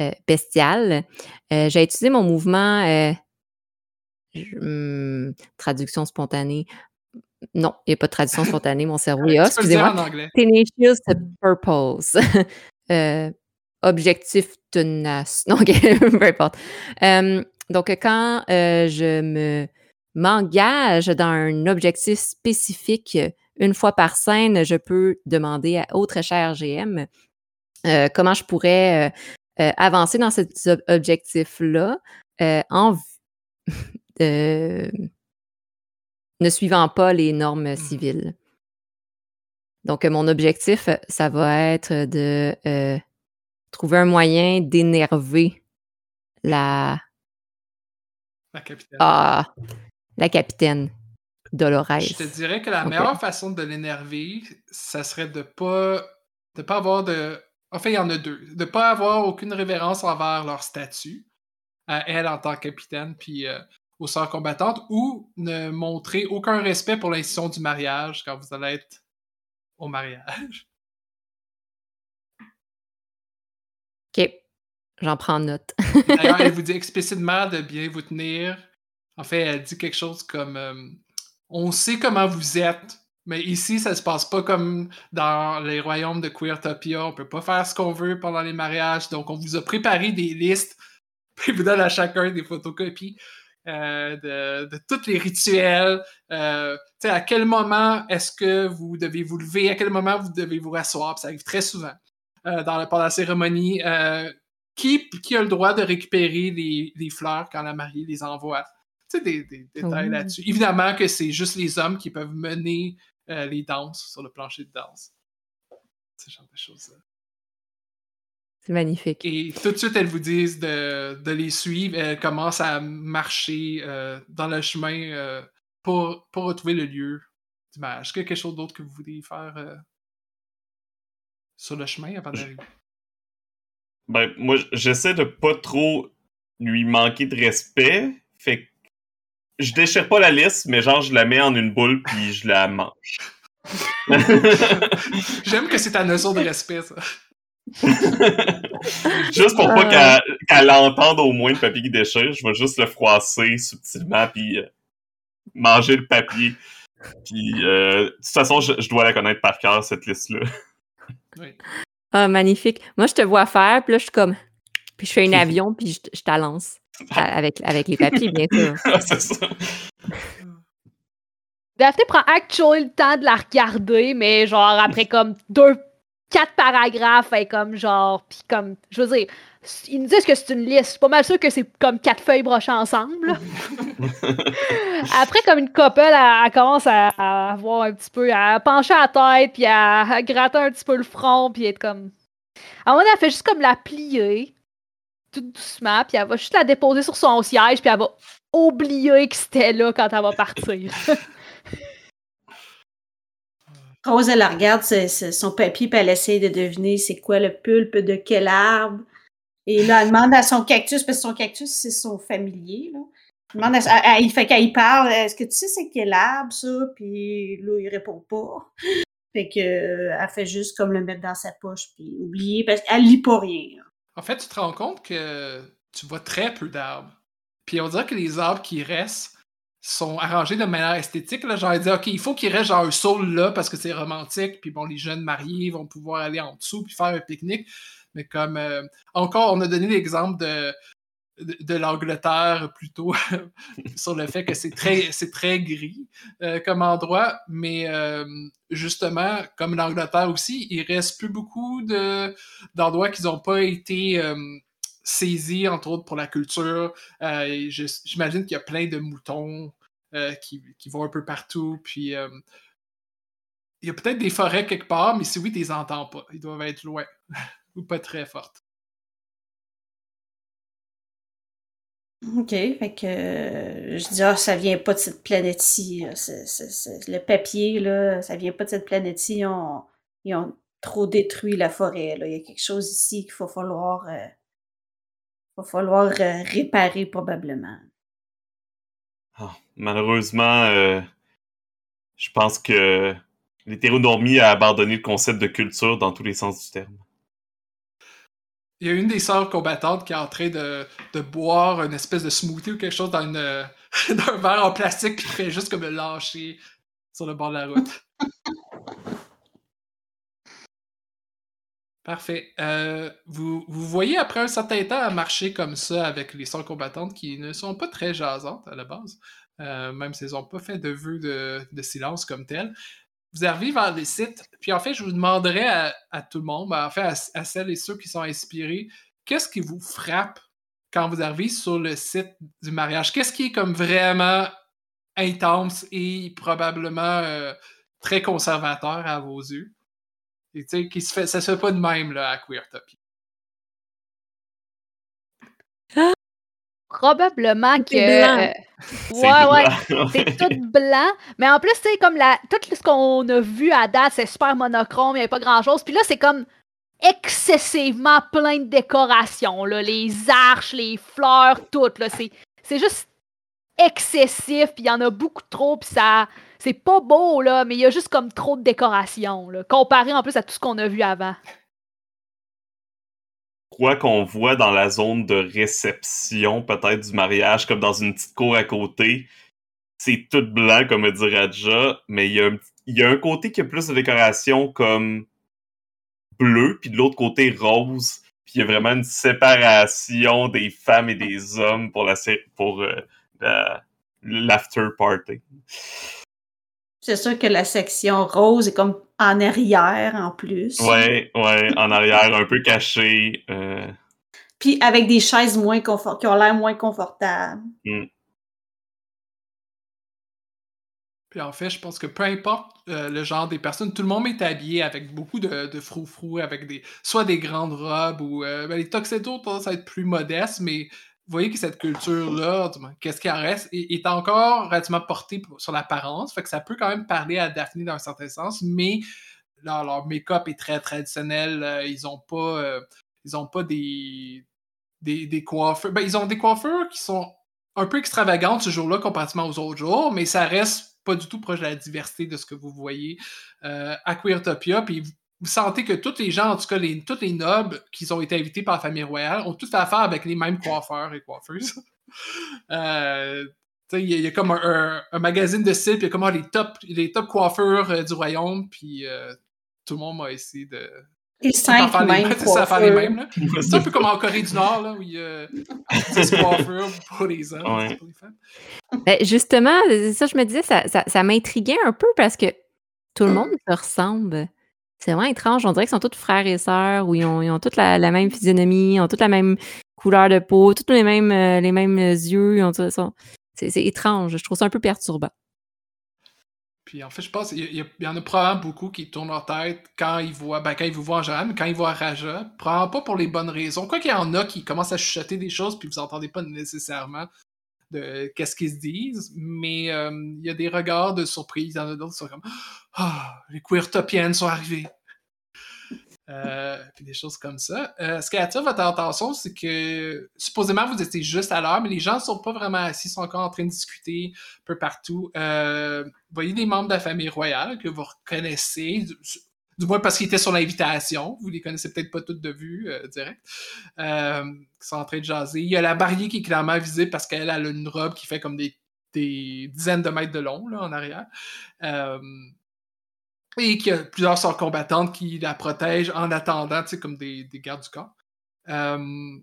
[0.00, 1.04] euh, bestial,
[1.52, 3.12] euh, j'ai utilisé mon mouvement
[4.60, 6.66] hum, traduction spontanée.
[7.54, 10.08] Non, il n'y a pas de traduction spontanée, mon cerveau est excusez-moi.
[10.34, 10.98] Tenacious
[11.40, 12.16] Purpose.
[13.82, 15.44] Objectif tenace.
[15.46, 15.70] Non, ok,
[16.18, 16.56] peu importe.
[17.70, 19.68] Donc, quand je me
[20.18, 23.16] m'engage dans un objectif spécifique
[23.56, 27.06] une fois par scène, je peux demander à autre cher GM
[27.86, 31.98] euh, comment je pourrais euh, euh, avancer dans cet ob- objectif-là
[32.40, 32.96] euh, en
[34.20, 34.90] euh,
[36.40, 38.34] ne suivant pas les normes civiles.
[39.84, 42.98] Donc, euh, mon objectif, euh, ça va être de euh,
[43.70, 45.62] trouver un moyen d'énerver
[46.42, 46.98] la,
[48.54, 48.98] La capitaine.
[49.00, 49.54] ah,
[50.18, 50.90] la capitaine
[51.52, 52.00] Dolores.
[52.00, 56.04] Je te dirais que la meilleure façon de l'énerver, ça serait de pas
[56.56, 57.42] de pas avoir de.
[57.70, 58.54] En fait, il y en a deux.
[58.54, 61.26] De pas avoir aucune révérence envers leur statut,
[61.86, 63.58] à elle en tant que capitaine, puis euh,
[63.98, 68.74] aux sœurs combattantes, ou ne montrer aucun respect pour l'institution du mariage quand vous allez
[68.74, 69.02] être
[69.78, 70.68] au mariage.
[74.16, 74.30] OK,
[75.00, 75.74] j'en prends note.
[76.08, 78.58] D'ailleurs, elle vous dit explicitement de bien vous tenir.
[79.18, 80.74] En fait, elle dit quelque chose comme euh,
[81.50, 86.20] On sait comment vous êtes, mais ici, ça se passe pas comme dans les royaumes
[86.20, 87.04] de Queertopia.
[87.04, 89.10] On peut pas faire ce qu'on veut pendant les mariages.
[89.10, 90.78] Donc, on vous a préparé des listes,
[91.34, 93.18] puis vous donne à chacun des photocopies.
[93.66, 96.00] euh, de, tous les rituels.
[96.32, 100.58] Euh, à quel moment est-ce que vous devez vous lever, à quel moment vous devez
[100.58, 101.92] vous rasseoir, ça arrive très souvent
[102.46, 103.82] euh, dans pendant la cérémonie.
[104.74, 108.64] Qui, qui a le droit de récupérer les, les fleurs quand la mariée les envoie?
[109.10, 110.12] Tu sais, des, des détails Oh.
[110.12, 110.42] là-dessus.
[110.46, 112.96] Évidemment que c'est juste les hommes qui peuvent mener
[113.30, 115.12] euh, les danses sur le plancher de danse.
[116.16, 116.94] Ce genre de choses.
[118.60, 119.24] C'est magnifique.
[119.24, 121.96] Et tout de suite, elles vous disent de, de les suivre.
[121.96, 125.42] Elles commencent à marcher euh, dans le chemin euh,
[125.82, 127.22] pour, pour retrouver le lieu
[127.72, 128.08] du mariage.
[128.08, 129.76] Est-ce qu'il y a quelque chose d'autre que vous voulez faire euh,
[131.56, 132.56] sur le chemin avant d'arriver?
[134.08, 136.10] Ben, moi, j'essaie de pas trop
[136.60, 138.22] lui manquer de respect.
[138.38, 138.67] Fait que
[139.58, 142.48] je déchire pas la liste, mais genre, je la mets en une boule puis je
[142.48, 143.18] la mange.
[145.44, 146.94] J'aime que c'est ta notion de respect, ça.
[149.32, 149.84] juste pour pas
[150.46, 154.58] qu'elle entende au moins le papier qui déchire, je vais juste le froisser subtilement puis
[154.58, 154.66] euh,
[155.54, 156.54] manger le papier.
[157.26, 160.40] Puis, euh, de toute façon, je, je dois la connaître par cœur, cette liste-là.
[161.38, 161.54] Oui.
[162.12, 162.80] Ah, magnifique.
[162.96, 164.34] Moi, je te vois faire, puis là, je suis comme.
[164.96, 166.77] Puis je fais un avion, puis je, je t'allance.
[167.14, 168.74] Avec, avec les papiers, bien sûr.
[169.00, 169.46] C'est ça.
[171.78, 175.76] Daphné prend actually le temps de la regarder, mais genre après comme deux,
[176.30, 179.26] quatre paragraphes, est comme genre, puis comme, je veux dire,
[179.88, 180.84] ils nous disent que c'est une liste.
[180.84, 183.38] Je suis pas mal sûr que c'est comme quatre feuilles brochées ensemble.
[185.20, 188.94] Après, comme une couple, elle, elle commence à, à voir un petit peu, à pencher
[188.94, 192.10] la tête, puis à, à gratter un petit peu le front, puis être comme.
[192.84, 194.54] À un moment donné, elle fait juste comme la plier,
[195.30, 198.08] tout doucement, puis elle va juste la déposer sur son siège, puis elle va
[198.52, 200.92] oublier que c'était là quand elle va partir.
[204.06, 208.16] Rose, elle regarde son papier, puis elle essaie de deviner c'est quoi le pulpe de
[208.16, 209.00] quel arbre.
[209.66, 212.90] Et là, elle demande à son cactus, parce que son cactus, c'est son familier.
[212.94, 213.00] Là.
[213.54, 213.76] Elle demande
[214.20, 216.86] il fait qu'elle parle, est-ce que tu sais c'est quel arbre ça?
[216.96, 218.72] Puis là, il répond pas.
[219.34, 222.80] Fait que euh, elle fait juste comme le mettre dans sa poche, puis oublier, parce
[222.82, 223.76] qu'elle lit pas rien.
[223.76, 223.87] là.
[224.18, 227.12] En fait, tu te rends compte que tu vois très peu d'arbres.
[227.64, 229.38] Puis on dirait que les arbres qui restent
[229.80, 231.44] sont arrangés de manière esthétique.
[231.44, 231.54] Là.
[231.54, 234.60] Genre, dire, OK, il faut qu'il reste genre un saule là parce que c'est romantique.
[234.60, 237.68] Puis bon, les jeunes mariés vont pouvoir aller en dessous puis faire un pique-nique.
[238.14, 238.82] Mais comme euh,
[239.14, 240.74] encore, on a donné l'exemple de,
[241.40, 243.14] de, l'Angleterre plutôt
[243.96, 246.06] sur le fait que c'est très, gris
[246.42, 247.40] euh, comme endroit.
[247.48, 248.24] Mais euh,
[248.70, 252.34] justement, comme l'Angleterre aussi, il reste plus beaucoup de,
[252.74, 254.36] d'endroits qui n'ont pas été euh,
[255.02, 256.92] saisis, entre autres pour la culture.
[257.20, 259.72] J'imagine qu'il y a plein de moutons
[260.42, 261.80] qui, qui vont un peu partout.
[261.84, 262.14] Puis
[263.82, 266.26] il y a peut-être des forêts quelque part, mais si oui, tu les entends pas.
[266.32, 267.04] Ils doivent être loin
[267.76, 268.64] ou pas très fortes.
[272.36, 276.04] OK, fait que euh, je dis, ah, ça vient pas de cette planète-ci.
[276.04, 279.44] Le papier, là, ça vient pas de cette planète-ci.
[280.24, 282.16] Ils ont, trop détruit la forêt.
[282.20, 284.26] Il y a quelque chose ici qu'il va falloir, euh,
[285.56, 287.78] va falloir euh, réparer probablement.
[289.34, 291.00] Ah, malheureusement, euh,
[292.16, 293.14] je pense que
[293.66, 296.96] l'hétéronormie a abandonné le concept de culture dans tous les sens du terme.
[298.80, 300.86] Il y a une des sœurs combattantes qui est en train de,
[301.20, 303.68] boire une espèce de smoothie ou quelque chose dans, un
[304.36, 306.58] verre en plastique qui fait juste comme le lâcher
[307.12, 308.04] sur le bord de la route.
[312.04, 312.54] Parfait.
[312.58, 316.64] Euh, vous, vous voyez après un certain temps à marcher comme ça avec les sœurs
[316.64, 319.18] combattantes qui ne sont pas très jasantes à la base,
[319.60, 322.72] euh, même si elles n'ont pas fait de vœux de, de silence comme tel.
[323.34, 326.70] Vous arrivez vers les sites, puis en fait, je vous demanderais à, tout le monde,
[326.70, 327.02] ben, en fait,
[327.34, 328.88] à, celles et ceux qui sont inspirés,
[329.24, 330.40] qu'est-ce qui vous frappe
[330.92, 333.12] quand vous arrivez sur le site du mariage?
[333.12, 334.48] Qu'est-ce qui est comme vraiment
[335.16, 337.52] intense et probablement euh,
[338.00, 339.74] très conservateur à vos yeux?
[340.54, 342.97] Et tu sais, qui se fait, ça se fait pas de même là, à Queertopia.
[346.88, 347.84] Probablement que.
[347.90, 348.38] C'est blanc.
[348.38, 350.06] euh, C'est ouais, ouais.
[350.12, 351.08] C'est tout blanc.
[351.38, 354.26] Mais en plus, tu sais, comme la, tout ce qu'on a vu à date, c'est
[354.26, 355.82] super monochrome, il n'y avait pas grand-chose.
[355.82, 356.44] Puis là, c'est comme
[357.00, 359.64] excessivement plein de décorations.
[359.64, 359.82] Là.
[359.82, 361.88] Les arches, les fleurs, tout.
[361.98, 362.08] Là.
[362.08, 362.30] C'est,
[362.62, 363.08] c'est juste
[363.76, 366.28] excessif, puis il y en a beaucoup trop, puis ça...
[366.60, 370.12] C'est pas beau, là, mais il y a juste comme trop de décorations, là, comparé
[370.12, 371.36] en plus à tout ce qu'on a vu avant.
[373.78, 378.34] Quoi qu'on voit dans la zone de réception, peut-être du mariage, comme dans une petite
[378.34, 379.28] cour à côté,
[379.98, 383.64] c'est tout blanc, comme a dit Raja, mais il y, a un, côté qui a
[383.64, 385.26] plus de décoration comme
[386.38, 388.22] bleu, puis de l'autre côté rose.
[388.44, 392.14] Puis il y a vraiment une séparation des femmes et des hommes pour, la,
[392.56, 393.00] pour euh,
[393.40, 393.84] la-
[394.22, 395.40] l'after party.
[397.08, 400.78] C'est sûr que la section rose est comme en arrière en plus.
[400.80, 403.44] Ouais, ouais, en arrière, un peu caché.
[403.48, 403.86] euh,
[404.58, 407.62] Puis avec des chaises moins confort qui ont l'air moins confortables.
[411.30, 414.08] Puis en fait, je pense que peu importe euh, le genre des personnes, tout le
[414.08, 418.44] monde est habillé avec beaucoup de, de frou-frou, avec des soit des grandes robes ou
[418.44, 420.88] euh, ben, les tuxedos tendance à être plus modestes, mais
[421.28, 426.32] voyez que cette culture-là, qu'est-ce qui en reste, est, est encore relativement portée sur l'apparence,
[426.32, 429.00] fait que ça peut quand même parler à Daphné dans un certain sens, mais
[429.62, 432.80] leur, make-up est très traditionnel, euh, ils ont pas, euh,
[433.24, 434.46] ils ont pas des,
[435.02, 437.34] des, des coiffeurs, ben, ils ont des coiffeurs qui sont
[437.76, 441.40] un peu extravagantes ce jour-là comparativement aux autres jours, mais ça reste pas du tout
[441.40, 443.18] proche de la diversité de ce que vous voyez
[443.64, 444.82] euh, à Queertopia.
[444.82, 445.02] Puis
[445.40, 448.20] vous, sentez que tous les gens, en tout cas les, tous les nobles qui ont
[448.20, 451.74] été invités par la famille royale, ont tous affaire avec les mêmes coiffeurs et coiffeuses.
[452.70, 453.44] Euh,
[453.90, 456.02] tu sais, il y, a- y a comme un, un- un magazine de style, puis
[456.02, 459.32] il y a comme ah, les top, les top coiffeurs euh, du royaume, puis euh,
[459.86, 460.90] tout le monde va essayer de.
[461.40, 463.10] Les cinq faire les mêmes c'est ça, faire les coiffeurs.
[463.10, 463.16] mêmes.
[463.54, 463.62] là.
[463.62, 466.88] C'est un peu comme en Corée du Nord, là, où il y a 10 coiffeurs
[467.16, 467.88] pour les hommes, Ouais.
[467.88, 468.34] 10 pour les femmes.
[469.06, 469.78] Ben, justement,
[470.14, 472.46] ça, je me disais, ça, ça, ça m'intriguait un peu parce que
[473.14, 474.48] tout le monde se ressemble.
[474.98, 475.64] C'est vraiment étrange.
[475.64, 477.98] On dirait qu'ils sont tous frères et sœurs, ou ils ont, ils ont toutes la,
[478.10, 479.56] même physionomie, ils ont toutes la même
[479.96, 482.60] couleur de peau, tous les mêmes, euh, les mêmes yeux.
[482.74, 483.12] tout- sont-
[483.54, 484.36] C'est étrange.
[484.36, 485.30] Je trouve ça un peu perturbant.
[486.84, 489.44] Puis en fait, je pense qu'il y, y en a probablement beaucoup qui tournent leur
[489.44, 491.92] tête quand ils voient, ben, quand ils vous voient en général, mais quand ils voient
[491.92, 493.86] Raja, probablement pas pour les bonnes raisons.
[493.86, 496.40] Quoi qu'il y en a qui commencent à chuchoter des choses, puis vous entendez pas
[496.42, 497.26] nécessairement
[497.90, 501.74] de qu'est-ce qu'ils se disent, mais euh, il y a des regards de surprise.
[501.74, 502.42] Il y en a d'autres qui sont comme
[502.94, 504.86] Ah, les queertopiennes sont arrivées.
[506.30, 507.94] Euh, puis des choses comme ça.
[508.00, 511.88] Euh, ce qui attire votre attention, c'est que supposément vous étiez juste à l'heure, mais
[511.88, 514.76] les gens ne sont pas vraiment assis, sont encore en train de discuter un peu
[514.76, 515.30] partout.
[515.38, 519.06] Euh, voyez des membres de la famille royale que vous reconnaissez,
[519.78, 521.38] du, moins parce qu'ils étaient sur l'invitation.
[521.40, 523.40] Vous les connaissez peut-être pas toutes de vue euh, direct.
[523.98, 524.44] Euh,
[524.80, 525.60] sont en train de jaser.
[525.60, 528.26] Il y a la mariée qui est clairement visible parce qu'elle a une robe qui
[528.26, 528.76] fait comme des,
[529.14, 531.26] dizaines de mètres de long là, en arrière.
[531.82, 532.20] Euh,
[533.56, 537.60] et qu'il y a plusieurs sortes combattantes qui la protègent en attendant, comme des, des
[537.60, 538.14] gardes du corps.
[538.68, 539.38] Euh,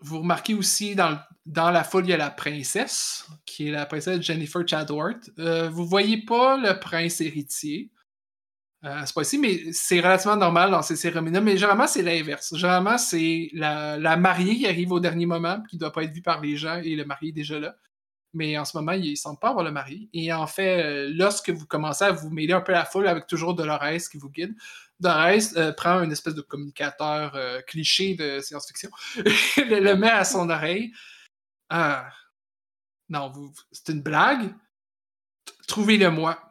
[0.00, 4.20] vous remarquez aussi dans, la foule, il y a la princesse, qui est la princesse
[4.22, 5.30] Jennifer Chadworth.
[5.38, 7.90] Euh, vous voyez pas le prince héritier.
[8.84, 12.54] Euh, c'est pas ici, mais c'est relativement normal dans ces cérémonies mais généralement, c'est l'inverse.
[12.54, 16.40] Généralement, c'est la, mariée qui arrive au dernier moment, qui doit pas être vue par
[16.40, 17.74] les gens, et le mari est déjà là.
[18.34, 20.08] Mais en ce moment, il ne semble pas avoir le mari.
[20.12, 23.08] Et en fait, euh, lorsque vous commencez à vous mêler un peu à la foule
[23.08, 24.54] avec toujours Dolores qui vous guide,
[25.00, 27.36] Dolores euh, prend une espèce de communicateur
[27.66, 30.92] cliché de science-fiction, le, le met à son oreille.
[31.70, 32.08] Ah,
[33.08, 33.32] non,
[33.72, 34.54] c'est une blague.
[35.66, 36.47] Trouvez-le moi.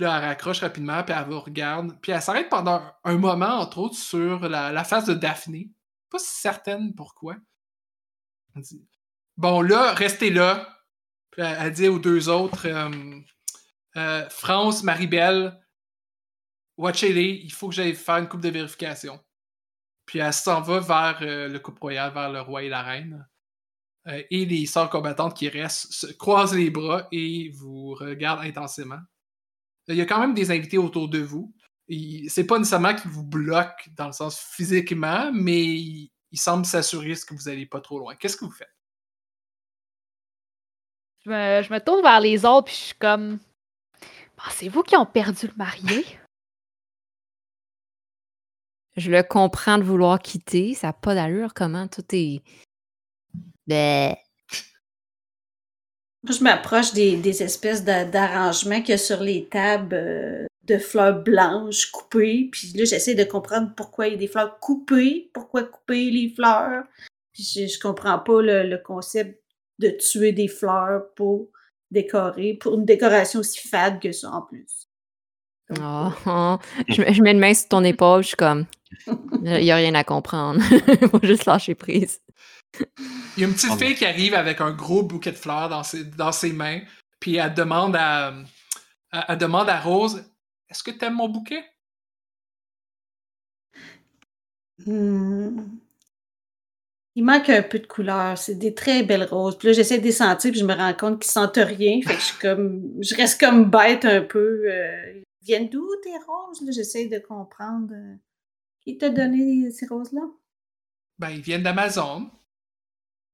[0.00, 2.00] Puis elle raccroche rapidement, puis elle vous regarde.
[2.00, 5.68] Puis elle s'arrête pendant un moment, entre autres, sur la, face de Daphné.
[6.08, 7.36] Pas certaine pourquoi.
[8.56, 8.88] Elle dit
[9.36, 10.66] Bon, là, restez là.
[11.30, 13.20] Puis elle, dit aux deux autres euh,
[13.96, 15.60] euh, France, Maribel,
[16.78, 19.20] watchez-les, il faut que j'aille faire une coupe de vérification.
[20.06, 23.28] Puis elle s'en va vers euh, le couple royal, vers le roi et la reine.
[24.06, 29.00] Et les sœurs combattantes qui restent se croisent les bras et vous regardent intensément.
[29.90, 31.52] Il y a quand même des invités autour de vous.
[32.28, 37.14] C'est pas nécessairement qu'ils vous bloquent dans le sens physiquement, mais ils, ils semblent s'assurer
[37.14, 38.14] que vous n'allez pas trop loin.
[38.14, 38.74] Qu'est-ce que vous faites?
[41.24, 43.38] Je me, je me tourne vers les autres, puis je suis comme.
[44.36, 46.06] Pensez-vous qu'ils ont perdu le marié?
[48.96, 50.74] Je le comprends de vouloir quitter.
[50.74, 51.52] Ça n'a pas d'allure.
[51.54, 52.42] Comment tout est.
[53.66, 54.14] Ben.
[56.22, 60.46] Moi, je m'approche des, des espèces d'a- d'arrangements qu'il y a sur les tables euh,
[60.64, 62.48] de fleurs blanches coupées.
[62.52, 65.30] Puis là, j'essaie de comprendre pourquoi il y a des fleurs coupées.
[65.32, 66.84] Pourquoi couper les fleurs?
[67.32, 69.40] Puis je, je comprends pas le, le concept
[69.78, 71.48] de tuer des fleurs pour
[71.90, 74.88] décorer, pour une décoration aussi fade que ça en plus.
[75.70, 76.56] Donc, Oh, oh.
[76.88, 78.22] Je, mets- je mets une main sur ton épaule.
[78.22, 78.66] Je suis comme.
[79.06, 80.60] Il n'y a rien à comprendre.
[80.70, 82.20] Il faut juste lâcher prise.
[83.36, 85.68] Il y a une petite Oh fille qui arrive avec un gros bouquet de fleurs
[85.68, 86.80] dans ses, dans ses mains,
[87.18, 88.32] puis elle demande à,
[89.12, 90.24] elle, elle demande à Rose
[90.68, 91.64] Est-ce que t'aimes mon bouquet?
[94.86, 95.78] Hmm.
[97.16, 98.38] Il manque un peu de couleur.
[98.38, 99.58] C'est des très belles roses.
[99.58, 102.00] Puis là, j'essaie de les sentir, puis je me rends compte qu'ils sentent rien.
[102.02, 102.92] Fait que je suis comme.
[103.02, 104.62] Je reste comme bête un peu.
[104.70, 106.62] euh, Ils viennent d'où tes roses?
[106.74, 107.92] J'essaie de comprendre.
[107.92, 108.14] euh,
[108.80, 110.22] Qui t'a donné ces roses-là?
[111.18, 112.30] Ben, ils viennent d'Amazon.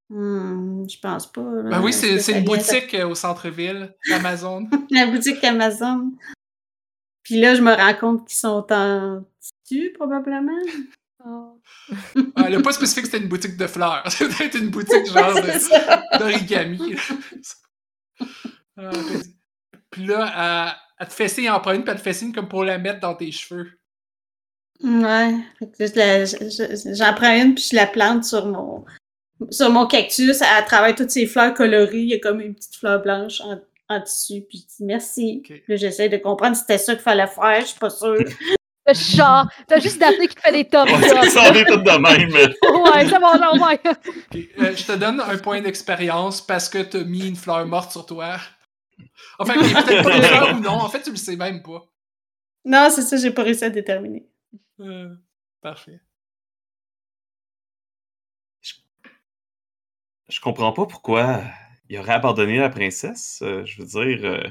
[0.09, 1.42] Hmm, je pense pas.
[1.42, 4.69] Ben oui, c'est c'est une boutique euh, au centre-ville, Amazon.
[4.90, 6.12] La boutique Amazon.
[7.25, 9.25] Puis là, je me rends compte qu'ils sont en
[9.64, 10.53] tissu, probablement.
[11.25, 11.61] Oh.
[12.37, 14.05] Ah, Elle n'a pas spécifié que c'était une boutique de fleurs.
[14.12, 16.95] Ça doit être une boutique genre C'est d'origami.
[18.77, 19.35] Ah, puis-
[19.90, 22.33] Puis là, elle, elle te fait signe en prendre une, puis elle te fait signe
[22.33, 23.73] comme pour la mettre dans tes cheveux.
[24.85, 25.35] Ouais.
[25.81, 28.85] Je je- J'en prends une, puis je la plante sur mon,
[29.51, 30.42] sur mon cactus.
[30.42, 33.59] À travers toutes ces fleurs colorées, il y a comme une petite fleur blanche en,
[33.88, 34.42] en tissu.
[34.49, 35.42] Puis je dis merci.
[35.68, 37.61] Là, j'essaie de comprendre si c'était ça qu'il fallait faire.
[37.61, 38.16] Je suis pas sûre.
[38.94, 41.31] Genre, t'as juste Daphné qui te fait des top On shots.
[41.31, 42.31] s'en est tous de même.
[42.94, 43.81] Ouais, c'est bon, genre, ouais.
[44.61, 48.07] Euh, je te donne un point d'expérience parce que t'as mis une fleur morte sur
[48.07, 48.37] toi.
[49.40, 50.70] Enfin, peut-être pas une fleur ou non.
[50.70, 51.83] En fait, tu le sais même pas.
[52.64, 54.29] Non, c'est ça, j'ai pas réussi à déterminer.
[54.79, 55.09] Euh,
[55.61, 56.01] parfait.
[60.29, 61.43] Je comprends pas pourquoi
[61.89, 63.41] il aurait abandonné la princesse.
[63.43, 64.25] Euh, je veux dire.
[64.25, 64.49] euh,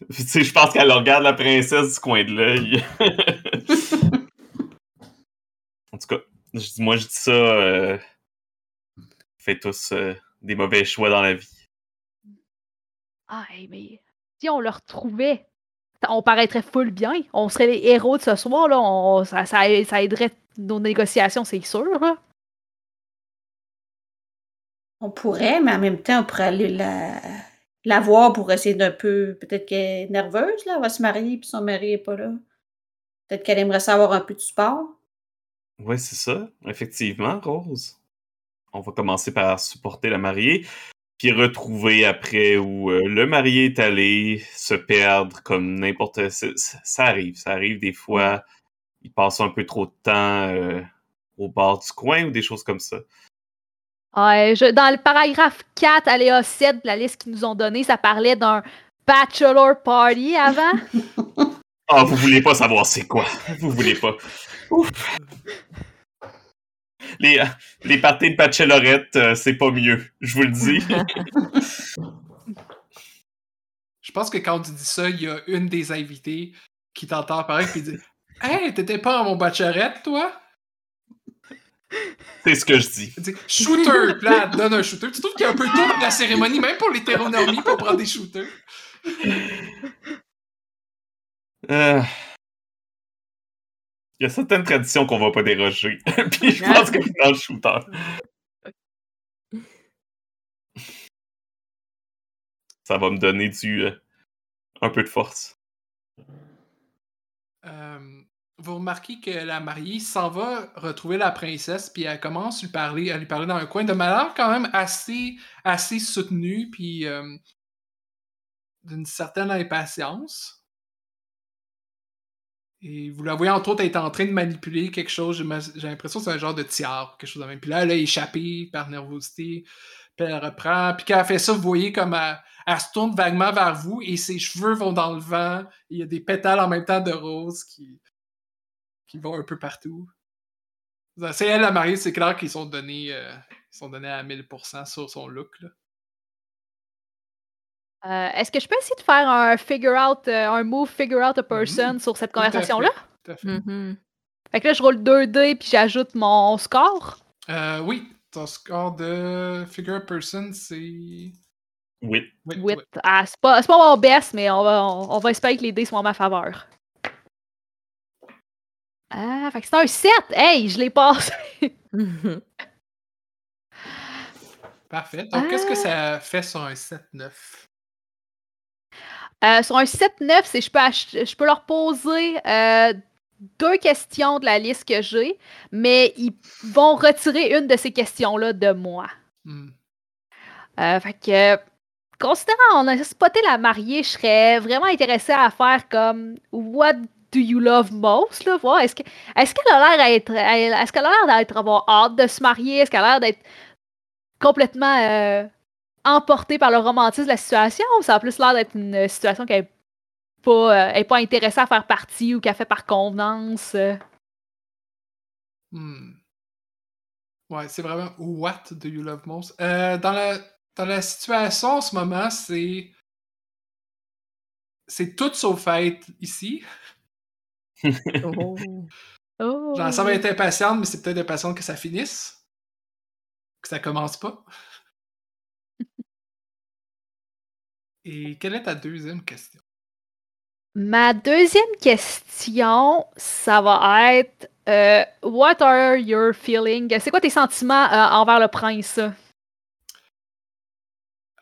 [0.10, 2.84] je pense qu'elle regarde la princesse du coin de l'œil.
[5.92, 6.18] en tout cas,
[6.78, 7.30] moi je dis ça.
[7.32, 7.98] Euh...
[9.38, 11.66] Faites tous euh, des mauvais choix dans la vie.
[13.28, 14.00] Ah, mais
[14.38, 15.46] si on le retrouvait,
[16.08, 17.22] on paraîtrait full bien.
[17.32, 18.78] On serait les héros de ce soir, là.
[18.80, 22.16] On- ça, ça, aiderait nos négociations, c'est sûr, là.
[25.00, 27.20] On pourrait, mais en même temps, on pourrait aller la,
[27.84, 29.36] la voir pour essayer d'un peu.
[29.40, 30.74] Peut-être qu'elle est nerveuse, là.
[30.76, 32.32] Elle va se marier, puis son mari est pas là.
[33.28, 34.84] Peut-être qu'elle aimerait savoir un peu de sport.
[35.78, 36.48] Ouais, c'est ça.
[36.66, 37.96] Effectivement, Rose.
[38.72, 40.66] On va commencer par supporter la mariée,
[41.16, 46.28] puis retrouver après où euh, le marié est allé se perdre comme n'importe.
[46.28, 48.44] Ça arrive, ça arrive des fois.
[49.02, 50.82] Il passe un peu trop de temps euh,
[51.36, 52.98] au bord du coin ou des choses comme ça.
[54.16, 57.84] Ouais, je- dans le paragraphe 4, aléa 7 de la liste qu'ils nous ont donnée,
[57.84, 58.62] ça parlait d'un
[59.06, 60.72] bachelor party avant.
[61.92, 63.24] Ah, vous voulez pas savoir c'est quoi.
[63.58, 64.14] Vous voulez pas.
[64.70, 64.88] Ouf.
[67.18, 67.44] Les, euh,
[67.82, 70.06] les parties de bachelorette, euh, c'est pas mieux.
[70.20, 70.78] Je vous le dis.
[74.00, 76.52] Je pense que quand tu dis ça, il y a une des invités
[76.94, 77.98] qui t'entend parler et dit
[78.40, 80.30] Hey, t'étais pas à mon bachelorette, toi
[82.44, 83.14] c'est ce que je dis.
[83.48, 85.10] Shooter là, donne un shooter.
[85.10, 87.76] Tu trouves qu'il y a un peu tôt de la cérémonie, même pour l'hétéronormie, pour
[87.76, 88.48] prendre des shooters?
[91.70, 92.02] Euh,
[94.18, 95.98] Il y a certaines traditions qu'on va pas déroger.
[96.32, 97.78] Puis je pense que c'est dans le shooter.
[102.84, 103.92] Ça va me donner du euh,
[104.80, 105.58] un peu de force.
[107.64, 108.22] Euh,
[108.60, 112.72] vous remarquez que la mariée s'en va retrouver la princesse, puis elle commence à lui
[112.72, 117.06] parler, à lui parler dans un coin de malheur quand même assez, assez soutenu, puis
[117.06, 117.36] euh,
[118.84, 120.64] d'une certaine impatience.
[122.82, 125.44] Et vous la voyez entre autres être en train de manipuler quelque chose.
[125.76, 127.54] J'ai l'impression que c'est un genre de tiare, quelque chose de.
[127.56, 129.64] Puis là, elle a échappé par nervosité.
[130.16, 130.94] Puis elle reprend.
[130.94, 134.00] Puis quand elle fait ça, vous voyez comme elle, elle se tourne vaguement vers vous
[134.02, 135.64] et ses cheveux vont dans le vent.
[135.90, 138.00] Il y a des pétales en même temps de rose qui,
[139.10, 140.08] qui vont un peu partout.
[141.32, 143.34] C'est elle la mariée, c'est clair qu'ils sont donnés, euh,
[143.72, 145.50] ils sont donnés à 1000% sur son look.
[145.60, 145.68] Là.
[148.06, 151.20] Euh, Est-ce que je peux essayer de faire un figure out, euh, un move figure
[151.20, 152.90] out a person sur cette Tout à fait, conversation-là?
[153.24, 153.48] tout à fait.
[153.48, 153.98] Mhm.
[154.50, 157.18] Fait que là, je roule 2D puis j'ajoute mon score.
[157.50, 160.76] Euh, oui, ton score de figure person, c'est.
[160.78, 161.34] Oui.
[162.02, 162.62] Oui, 8.
[162.62, 162.74] oui.
[163.02, 165.62] Ah, c'est pas, c'est pas mon best, mais on va, on, on va espérer que
[165.62, 166.66] les dés sont en ma faveur.
[169.10, 170.10] Ah, fait que c'est un 7!
[170.30, 171.32] Hey, je l'ai passé!
[174.88, 175.24] Parfait.
[175.24, 175.74] Donc, qu'est-ce que Ah.
[176.16, 177.68] ça fait sur un 7-9
[179.42, 180.78] Euh, sur un 7-9, c'est je peux,
[181.26, 182.92] je peux leur poser euh,
[183.58, 185.38] deux questions de la liste que j'ai,
[185.72, 186.32] mais ils
[186.64, 189.06] vont retirer une de ces questions-là de moi.
[189.46, 189.68] Hmm.
[190.78, 191.56] Euh, fait que,
[192.18, 196.94] considérant on a spoté la mariée, je serais vraiment intéressée à faire comme What
[197.32, 198.44] do you love most?
[198.44, 199.02] Là, voir, est-ce que-
[199.36, 200.30] est-ce qu'elle a l'air d'être.
[200.30, 202.78] Est-ce qu'elle a l'air d'être avoir hâte de se marier?
[202.78, 203.40] Est-ce qu'elle a l'air d'être
[204.40, 205.46] complètement euh,
[206.04, 207.84] emportée par le romantisme de la situation?
[207.98, 209.70] Ou ça a plus l'air d'être une situation qu'elle n'est
[210.42, 213.74] pas, euh, pas intéressée à faire partie ou qu'elle fait par convenance?
[213.74, 213.96] euh?
[215.72, 216.12] Hmm.
[217.50, 219.58] Ouais, c'est vraiment What do you love most?
[219.58, 220.38] Dans, la,
[220.76, 222.90] dans la situation en ce moment, c'est.
[224.86, 226.64] C'est tout sauf être ici.
[228.24, 228.56] Oh.
[229.42, 229.74] Oh.
[229.74, 232.44] Genre, ça va être impatiente, mais c'est peut-être impatiente que ça finisse.
[233.62, 234.44] que ça commence pas.
[238.04, 239.60] Et quelle est ta deuxième question?
[240.74, 246.98] Ma deuxième question, ça va être euh, What are your feelings?
[247.00, 249.00] C'est quoi tes sentiments euh, envers le prince?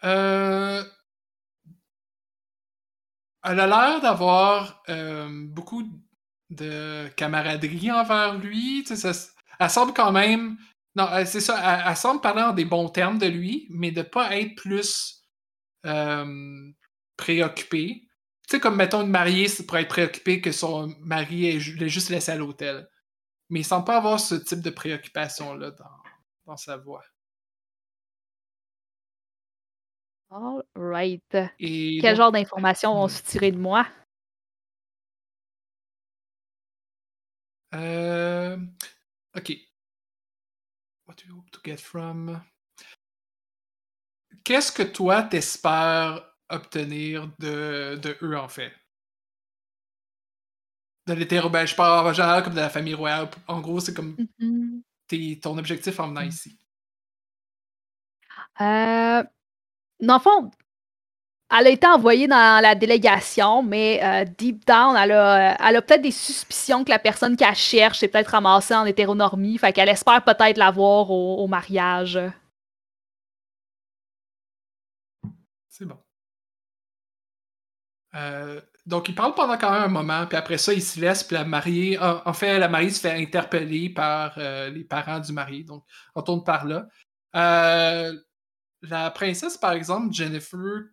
[0.05, 0.85] Euh,
[3.45, 5.83] elle a l'air d'avoir euh, beaucoup
[6.51, 8.83] de camaraderie envers lui.
[8.87, 10.57] Tu sais, ça- elle semble quand même.
[10.95, 11.59] Non, euh, c'est ça.
[11.81, 15.23] Elle, elle semble parler en des bons termes de lui, mais de pas être plus
[15.87, 16.71] euh,
[17.17, 18.03] préoccupée.
[18.49, 22.09] Tu sais, comme mettons une mariée c'est pour être préoccupée que son mari l'ait juste
[22.11, 22.89] laissé à l'hôtel.
[23.51, 25.85] Mais il semble pas avoir ce type de préoccupation-là dans,
[26.47, 27.05] dans sa voix.
[30.31, 31.37] All right.
[31.59, 33.87] Et Quel donc- genre d'informations vont se tirer de moi?
[37.75, 38.57] Euh,
[39.37, 39.53] ok.
[41.07, 42.43] What do you hope to get from?
[44.45, 48.73] Qu'est-ce que toi t'espères obtenir de, de eux en fait?
[51.07, 53.31] De l'hétéro, ben, je parle en général comme de la famille royale.
[53.47, 54.83] En gros, c'est comme Mhm.
[55.07, 56.29] tes- ton objectif en venant Mm.
[56.29, 56.59] ici.
[58.61, 59.23] Euh,
[60.01, 60.51] dans le fond,
[61.51, 66.03] elle a été envoyée dans la délégation, mais euh, deep down, elle a, elle peut-être
[66.03, 69.57] des suspicions que la personne qu'elle cherche est peut-être ramassée en hétéronormie.
[69.57, 72.21] Fait qu'elle espère peut-être la voir au, mariage.
[75.69, 75.99] C'est bon.
[78.15, 81.25] Euh, donc, il parle pendant quand même un moment, puis après ça, il se laisse,
[81.25, 85.21] puis la mariée, en, en fait, la mariée se fait interpeller par euh, les parents
[85.21, 85.65] du mari.
[85.65, 85.85] Donc,
[86.15, 86.87] on tourne par là.
[88.83, 90.85] La princesse, par exemple, Jennifer,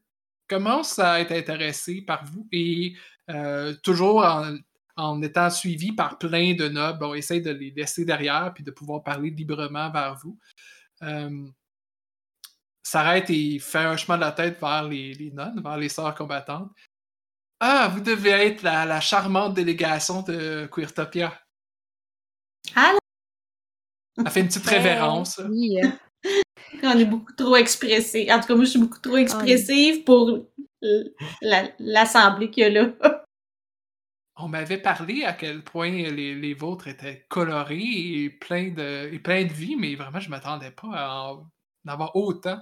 [0.48, 2.96] commence à être intéressée par vous et
[3.30, 4.56] euh, toujours en,
[4.96, 8.72] en étant suivie par plein de nobles, on essaye de les laisser derrière puis de
[8.72, 10.40] pouvoir parler librement vers vous.
[11.02, 11.48] Euh,
[12.84, 16.14] s'arrête et fait un chemin de la tête vers les, les nonnes, vers les sœurs
[16.16, 16.72] combattantes.
[17.60, 21.34] Ah, vous devez être la, la charmante délégation de Queertopia.
[22.76, 23.00] Allô?
[24.18, 25.40] Elle fait une petite révérence.
[25.40, 25.48] là.
[25.50, 25.80] Oui.
[26.84, 28.28] On est beaucoup trop expressés.
[28.32, 30.48] En tout cas, moi, je suis beaucoup trop expressive pour
[31.80, 32.92] l'assemblée qu'il y a là.
[34.38, 39.20] On m'avait parlé à quel point les, les vôtres étaient colorés et pleins de, et
[39.20, 41.48] plein de vie, mais vraiment, je m'attendais pas à en
[41.88, 42.60] avoir autant.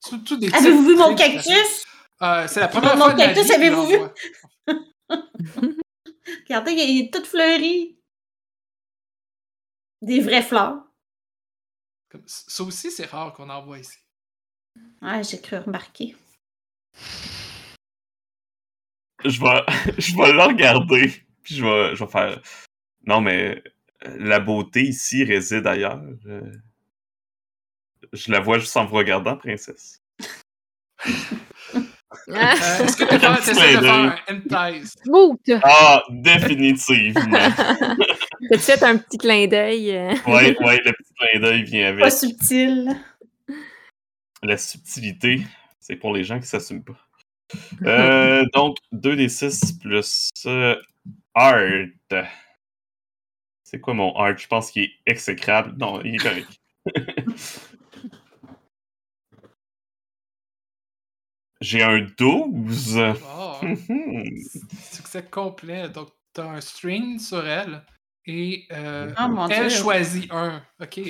[0.00, 1.86] Surtout des Avez-vous vu mon cactus?
[2.20, 3.98] Euh, c'est la première Mon fois de ma cactus, avez-vous vu?
[6.48, 7.96] Regardez, il est tout fleuri.
[10.02, 10.82] Des vraies fleurs.
[12.14, 13.98] Comme- Ça aussi, c'est rare qu'on en voit ici.
[15.02, 16.14] Ouais, j'ai cru remarquer.
[19.24, 19.64] je vais,
[19.98, 21.12] je vais le regarder,
[21.42, 22.40] puis je vais, je vais faire.
[23.04, 23.62] Non, mais
[24.06, 26.00] euh, la beauté ici réside ailleurs.
[26.26, 26.52] Euh,
[28.12, 30.00] Je la vois juste en vous regardant, princesse.
[31.04, 31.08] Ah,
[32.28, 32.32] Euh,
[32.84, 33.80] Est-ce que tu essaies de
[34.48, 35.60] faire!
[35.64, 37.38] Ah, définitivement.
[38.50, 39.90] T'as fait un petit clin d'œil.
[39.96, 40.14] euh?
[40.26, 42.12] ouais, ouais, le petit clin d'œil vient Pas avec.
[42.12, 42.96] subtil.
[44.42, 45.40] La subtilité,
[45.80, 46.98] c'est pour les gens qui s'assument pas.
[47.82, 50.74] Euh, donc, 2d6 plus euh,
[51.34, 51.86] art.
[53.62, 54.36] C'est quoi mon art?
[54.36, 55.76] Je pense qu'il est exécrable.
[55.78, 56.48] Non, il est correct.
[61.60, 63.00] J'ai un 12.
[63.24, 63.60] Oh,
[64.92, 65.88] succès complet.
[65.88, 67.82] Donc, tu as un string sur elle
[68.26, 69.78] et euh, Oh mon elle dieu.
[69.78, 70.62] choisit un.
[70.80, 71.00] OK.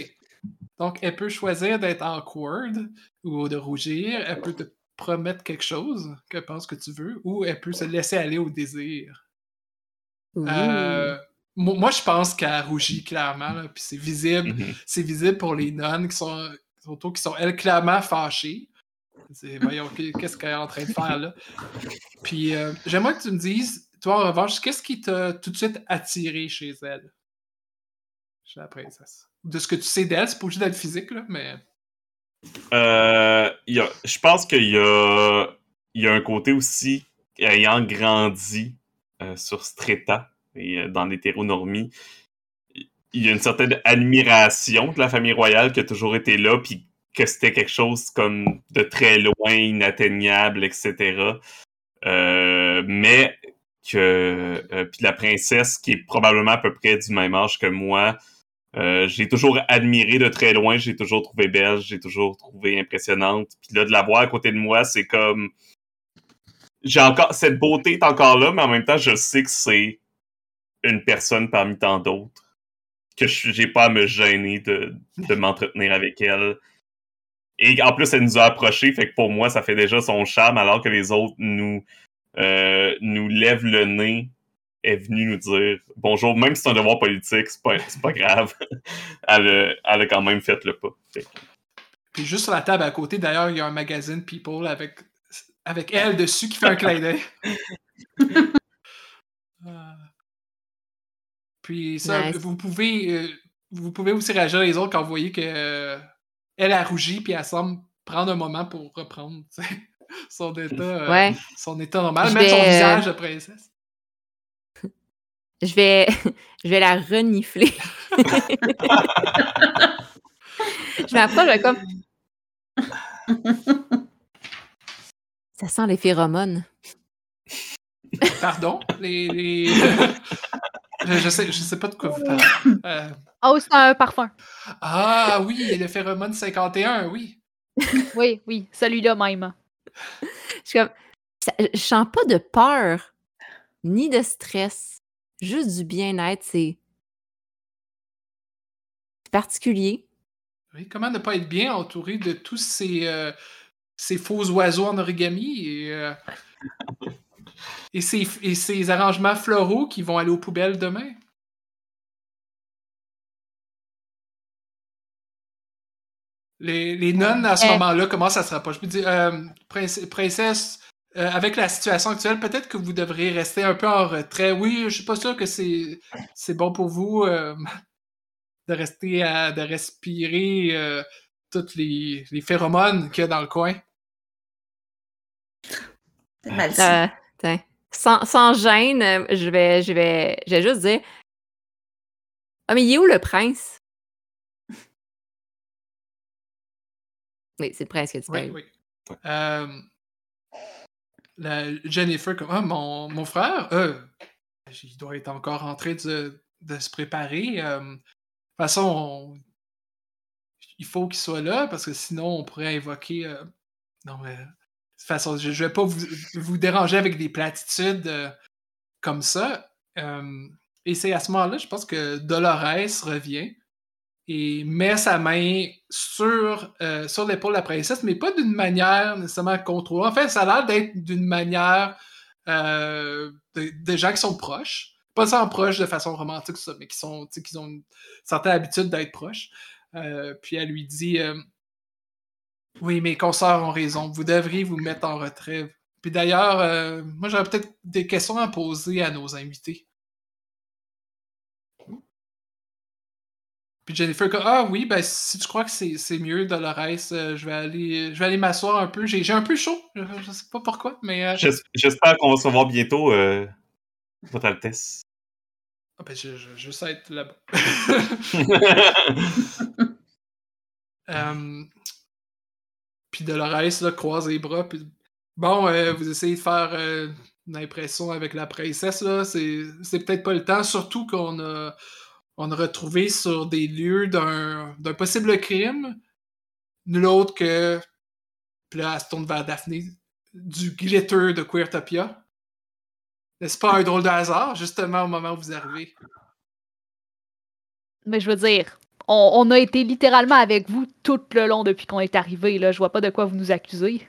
[0.79, 2.91] Donc, elle peut choisir d'être awkward
[3.23, 4.21] ou de rougir.
[4.27, 4.65] Elle peut te
[4.97, 8.51] promettre quelque chose qu'elle pense que tu veux ou elle peut se laisser aller au
[8.51, 9.27] désir.
[10.37, 11.17] Euh,
[11.57, 14.53] mo- moi, je pense qu'elle rougit clairement, puis c'est visible.
[14.53, 14.75] Mhm.
[14.87, 16.51] C'est visible pour les nonnes qui sont,
[16.87, 18.69] autour, qui sont elles clairement fâchées.
[19.33, 21.35] C'est, voyons, qu'est-ce qu'elle est en train de faire là?
[22.23, 25.57] Puis euh, j'aimerais que tu me dises, toi en revanche, qu'est-ce qui t'a tout de
[25.57, 27.11] suite attiré chez elle?
[28.45, 29.31] Chez la princesse.
[29.45, 31.55] De ce que tu sais d'elle, c'est pas obligé d'être physique, là, mais.
[32.75, 35.47] Euh, je pense qu'il y a,
[35.95, 37.07] y a un côté aussi,
[37.39, 38.75] ayant grandi
[39.23, 41.91] euh, sur Streta et euh, dans l'hétéronormie,
[42.75, 46.59] il y a une certaine admiration de la famille royale qui a toujours été là,
[46.59, 51.39] puis que c'était quelque chose comme de très loin, inatteignable, etc.
[52.05, 53.39] Euh, mais
[53.91, 57.67] que euh, puis la princesse qui est probablement à peu près du même âge que
[57.67, 58.19] moi,
[58.77, 63.49] euh, j'ai toujours admiré de très loin, j'ai toujours trouvé belle, j'ai toujours trouvé impressionnante.
[63.63, 65.51] Puis là, de la voir à côté de moi, c'est comme.
[66.83, 67.33] J'ai encore.
[67.35, 70.01] Cette beauté est encore là, mais en même temps, je sais que c'est
[70.83, 72.43] une personne parmi tant d'autres.
[73.17, 76.57] Que j'ai pas à me gêner de, de m'entretenir avec elle.
[77.59, 80.25] et en plus, elle nous a approchés, fait que pour moi, ça fait déjà son
[80.25, 81.85] charme, alors que les autres nous,
[82.39, 84.31] euh, nous lèvent le nez.
[84.83, 88.13] Est venue nous dire bonjour, même si c'est un devoir politique, c'est pas, c'est pas
[88.13, 88.53] grave.
[89.29, 90.91] elle, a- elle a quand même fait le pas.
[91.11, 91.27] Fait
[92.13, 94.99] Puis juste sur la table à côté, d'ailleurs, il y a un magazine People avec,
[95.65, 97.21] avec elle dessus qui fait un clin d'œil.
[99.67, 99.71] Euh,
[101.63, 102.37] Puis ça, Nice.
[102.37, 103.29] vous pouvez euh,
[103.71, 105.99] vous pouvez aussi réagir les autres quand vous voyez que euh,
[106.59, 109.43] elle a rougi puis elle semble prendre un moment pour reprendre
[110.29, 111.35] son état euh, Ouais.
[111.57, 113.71] son état normal, Je mettre son vais, euh, visage de princesse.
[115.63, 116.07] Je vais,
[116.65, 117.73] je vais la renifler.
[120.99, 121.79] je m'approche, je vais comme.
[125.59, 126.65] Ça sent les phéromones.
[128.41, 129.67] Pardon, les, les...
[131.07, 132.45] je, je sais je sais pas de quoi vous parlez.
[132.85, 133.09] Euh,
[133.47, 134.31] Oh, c'est un parfum.
[134.81, 137.39] ah oui, le phéromone 51, oui.
[138.17, 139.53] Oui, oui, celui-là même.
[140.23, 140.91] Je suis comme.
[141.45, 143.15] ça- je sens pas de peur
[143.85, 145.03] ni de stress,
[145.41, 146.43] juste du bien-être.
[146.45, 146.79] C'est
[149.25, 150.07] c'est particulier.
[150.75, 153.33] Oui, comment ne pas être bien entouré de tous ces, euh,
[153.97, 156.13] ces faux oiseaux en origami et, euh,
[157.95, 161.13] et, ces, et ces arrangements floraux qui vont aller aux poubelles demain?
[166.65, 167.73] Les, les nonnes, à ce Euh.
[167.73, 168.87] moment-là, commencent à se rapprocher.
[168.87, 169.33] Dire, euh,
[169.69, 170.81] Prince- princesse,
[171.17, 174.53] euh, avec la situation actuelle, peut-être que vous devriez rester un peu en retrait.
[174.53, 176.01] Oui, je suis pas sûr que c'est
[176.35, 177.55] c'est bon pour vous euh,
[178.69, 181.03] de rester à, de respirer euh,
[181.53, 183.75] toutes les, les phéromones qu'il y a dans le coin.
[186.47, 187.07] Euh,
[187.39, 187.61] tiens.
[187.91, 189.01] sans, sans gêne,
[189.31, 191.01] je vais, je vais, je vais juste dire.
[192.69, 193.81] Ah, mais il est où le prince?
[197.61, 198.51] Oui, c'est qui a Oui, disparu.
[198.53, 198.65] oui.
[199.27, 199.81] Euh,
[201.37, 204.01] la Jennifer, comme Ah, mon, mon frère, euh,
[204.83, 207.61] il doit être encore en train de, de se préparer.
[207.61, 208.03] euh, de toute
[208.59, 209.41] façon, on-
[210.79, 213.27] il faut qu'il soit là parce que sinon on pourrait invoquer.
[213.27, 213.45] euh,
[214.07, 218.11] non, mais de toute façon, je ne vais pas vous, vous déranger avec des platitudes
[219.01, 219.71] comme ça.
[220.87, 222.61] Et c'est à ce moment-là, je pense que Dolores
[223.05, 223.55] revient
[224.27, 229.19] et met sa main sur, euh, sur l'épaule de la princesse, mais pas d'une manière
[229.19, 230.09] nécessairement contrôlée.
[230.09, 231.99] En fait, ça a l'air d'être d'une manière
[232.49, 234.93] euh, de, de gens qui sont proches.
[235.15, 237.83] Pas sans proches de façon romantique, mais qui, sont, qui ont une
[238.25, 239.51] certaine habitude d'être proches.
[239.95, 241.19] Euh, puis elle lui dit
[242.81, 245.73] Oui, mes consoeurs ont raison, vous devriez vous mettre en retrait.
[246.03, 249.87] Puis d'ailleurs, moi j'aurais peut-être des questions à poser à nos invités.
[253.85, 256.79] Puis Jennifer, ah oui, ben si tu crois que c'est c'est mieux, Dolores,
[257.13, 259.05] euh, je vais aller, je vais aller m'asseoir un peu.
[259.05, 262.31] J'ai j'ai un peu chaud, je, je sais pas pourquoi, mais euh, J'es- J'espère qu'on
[262.31, 263.47] va se revoir bientôt, euh,
[264.33, 265.03] Votre Altesse.
[265.99, 267.37] ah, ben, je, je, je sais être là-bas.
[273.11, 274.69] Puis Dolores là, croise les bras.
[274.69, 274.87] Puis,
[275.37, 275.63] bon,
[275.95, 276.73] vous essayez de faire
[277.47, 279.03] une impression avec la princesse.
[279.03, 280.63] là, C'est c'est peut-être pas le temps.
[280.65, 281.77] Surtout qu'on a,
[282.37, 286.01] on a retrouvé sur des lieux d'un possible crime.
[286.87, 287.81] Nul autre que.
[288.71, 289.85] Puis là, elle se tourne vers Daphné.
[290.33, 292.25] Du glitter de Queertopia.
[293.41, 295.95] N'est-ce pas un drôle de hasard, justement, au moment où vous arrivez?
[298.07, 301.87] Mais je veux dire, on, on a été littéralement avec vous tout le long depuis
[301.87, 302.59] qu'on est arrivé.
[302.59, 302.73] Là.
[302.73, 304.07] Je vois pas de quoi vous nous accusez.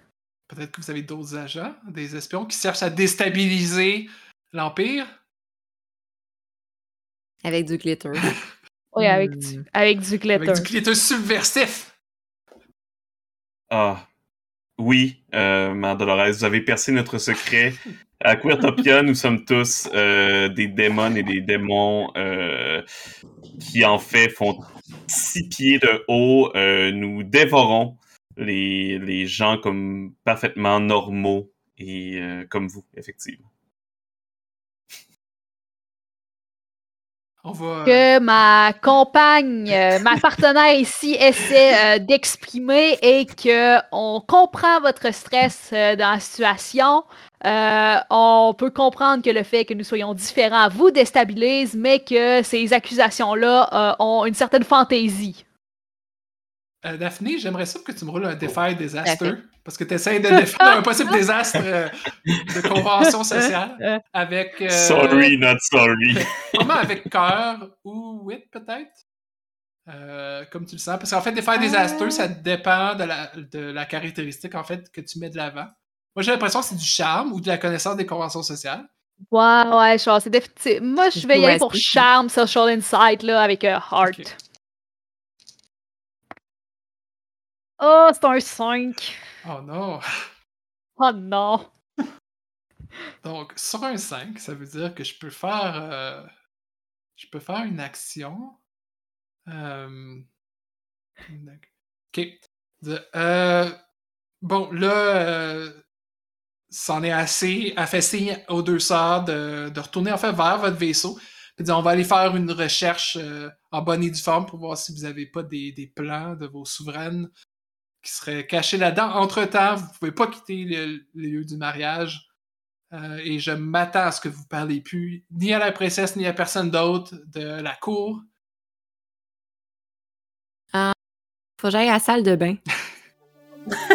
[0.47, 4.09] Peut-être que vous avez d'autres agents, des espions qui cherchent à déstabiliser
[4.51, 5.07] l'Empire?
[7.45, 8.09] Avec du glitter.
[8.97, 9.39] Oui, avec, Hmm.
[9.39, 10.33] du, avec du glitter.
[10.35, 11.99] Avec du glitter subversif.
[13.69, 14.07] Ah,
[14.79, 17.73] oui, euh, Mère Dolores, vous avez percé notre secret.
[18.21, 22.81] À Queertopia, nous sommes tous euh, des démons et des démons euh,
[23.59, 24.59] qui, en fait, font
[25.07, 26.51] six pieds de haut.
[26.55, 27.97] Euh, nous dévorons
[28.37, 33.51] les, les gens comme parfaitement normaux et euh, comme vous, effectivement.
[37.53, 37.83] Va.
[37.85, 45.13] que ma compagne, euh, ma partenaire ici essaie euh, d'exprimer et que on comprend votre
[45.13, 47.03] stress euh, dans la situation.
[47.45, 52.41] Euh, on peut comprendre que le fait que nous soyons différents vous déstabilise, mais que
[52.41, 55.44] ces accusations-là euh, ont une certaine fantaisie.
[56.85, 59.25] Euh, Daphné, j'aimerais ça que tu me roules un défail désastre.
[59.25, 59.35] Fait.
[59.63, 61.87] Parce que tu essaies de défaire un possible désastre euh,
[62.25, 64.61] de convention sociale avec.
[64.61, 66.15] euh, Sorry, not sorry.
[66.55, 68.91] Comment avec cœur ou wit, peut-être?
[69.89, 70.97] Euh, comme tu le sens.
[70.99, 71.81] Parce qu'en fait, des faire des Ah.
[71.81, 75.67] asters, ça dépend de la, de la caractéristique en fait que tu mets de l'avant.
[76.15, 78.85] Moi, j'ai l'impression que c'est du charme ou de la connaissance des conventions sociales.
[79.31, 80.81] Ouais, ouais, genre, c'est définitif.
[80.81, 84.37] Moi, je vais y aller pour charme, social insight, là, avec euh, heart.
[87.79, 89.17] Oh, c'est un 5.
[89.47, 89.99] Oh non!
[90.97, 91.69] Oh non.
[93.23, 95.75] Donc, sur un 5, ça veut dire que je peux faire.
[95.75, 96.25] euh,
[97.15, 98.57] je peux faire une action.
[99.49, 100.21] Euh,
[102.17, 102.25] Ok.
[103.15, 103.69] Euh,
[104.41, 105.69] bon, là,
[106.69, 107.73] c'en est assez.
[107.77, 111.17] Elle fait signe aux deux sœurs de, de retourner en fait vers votre vaisseau.
[111.57, 113.17] Puis on va aller faire une recherche
[113.71, 116.47] en bonne et due forme pour voir si vous n'avez pas des, des plans de
[116.47, 117.29] vos souveraines
[118.05, 119.15] qui seraient cachés là-dedans.
[119.15, 122.29] Entre-temps, vous ne pouvez pas quitter le, le lieu du mariage.
[122.93, 126.25] Euh, et je m'attends à ce que vous parlez plus ni à la princesse ni
[126.25, 128.21] à personne d'autre de la cour.
[131.59, 132.57] Faut que j'aille à la salle de bain.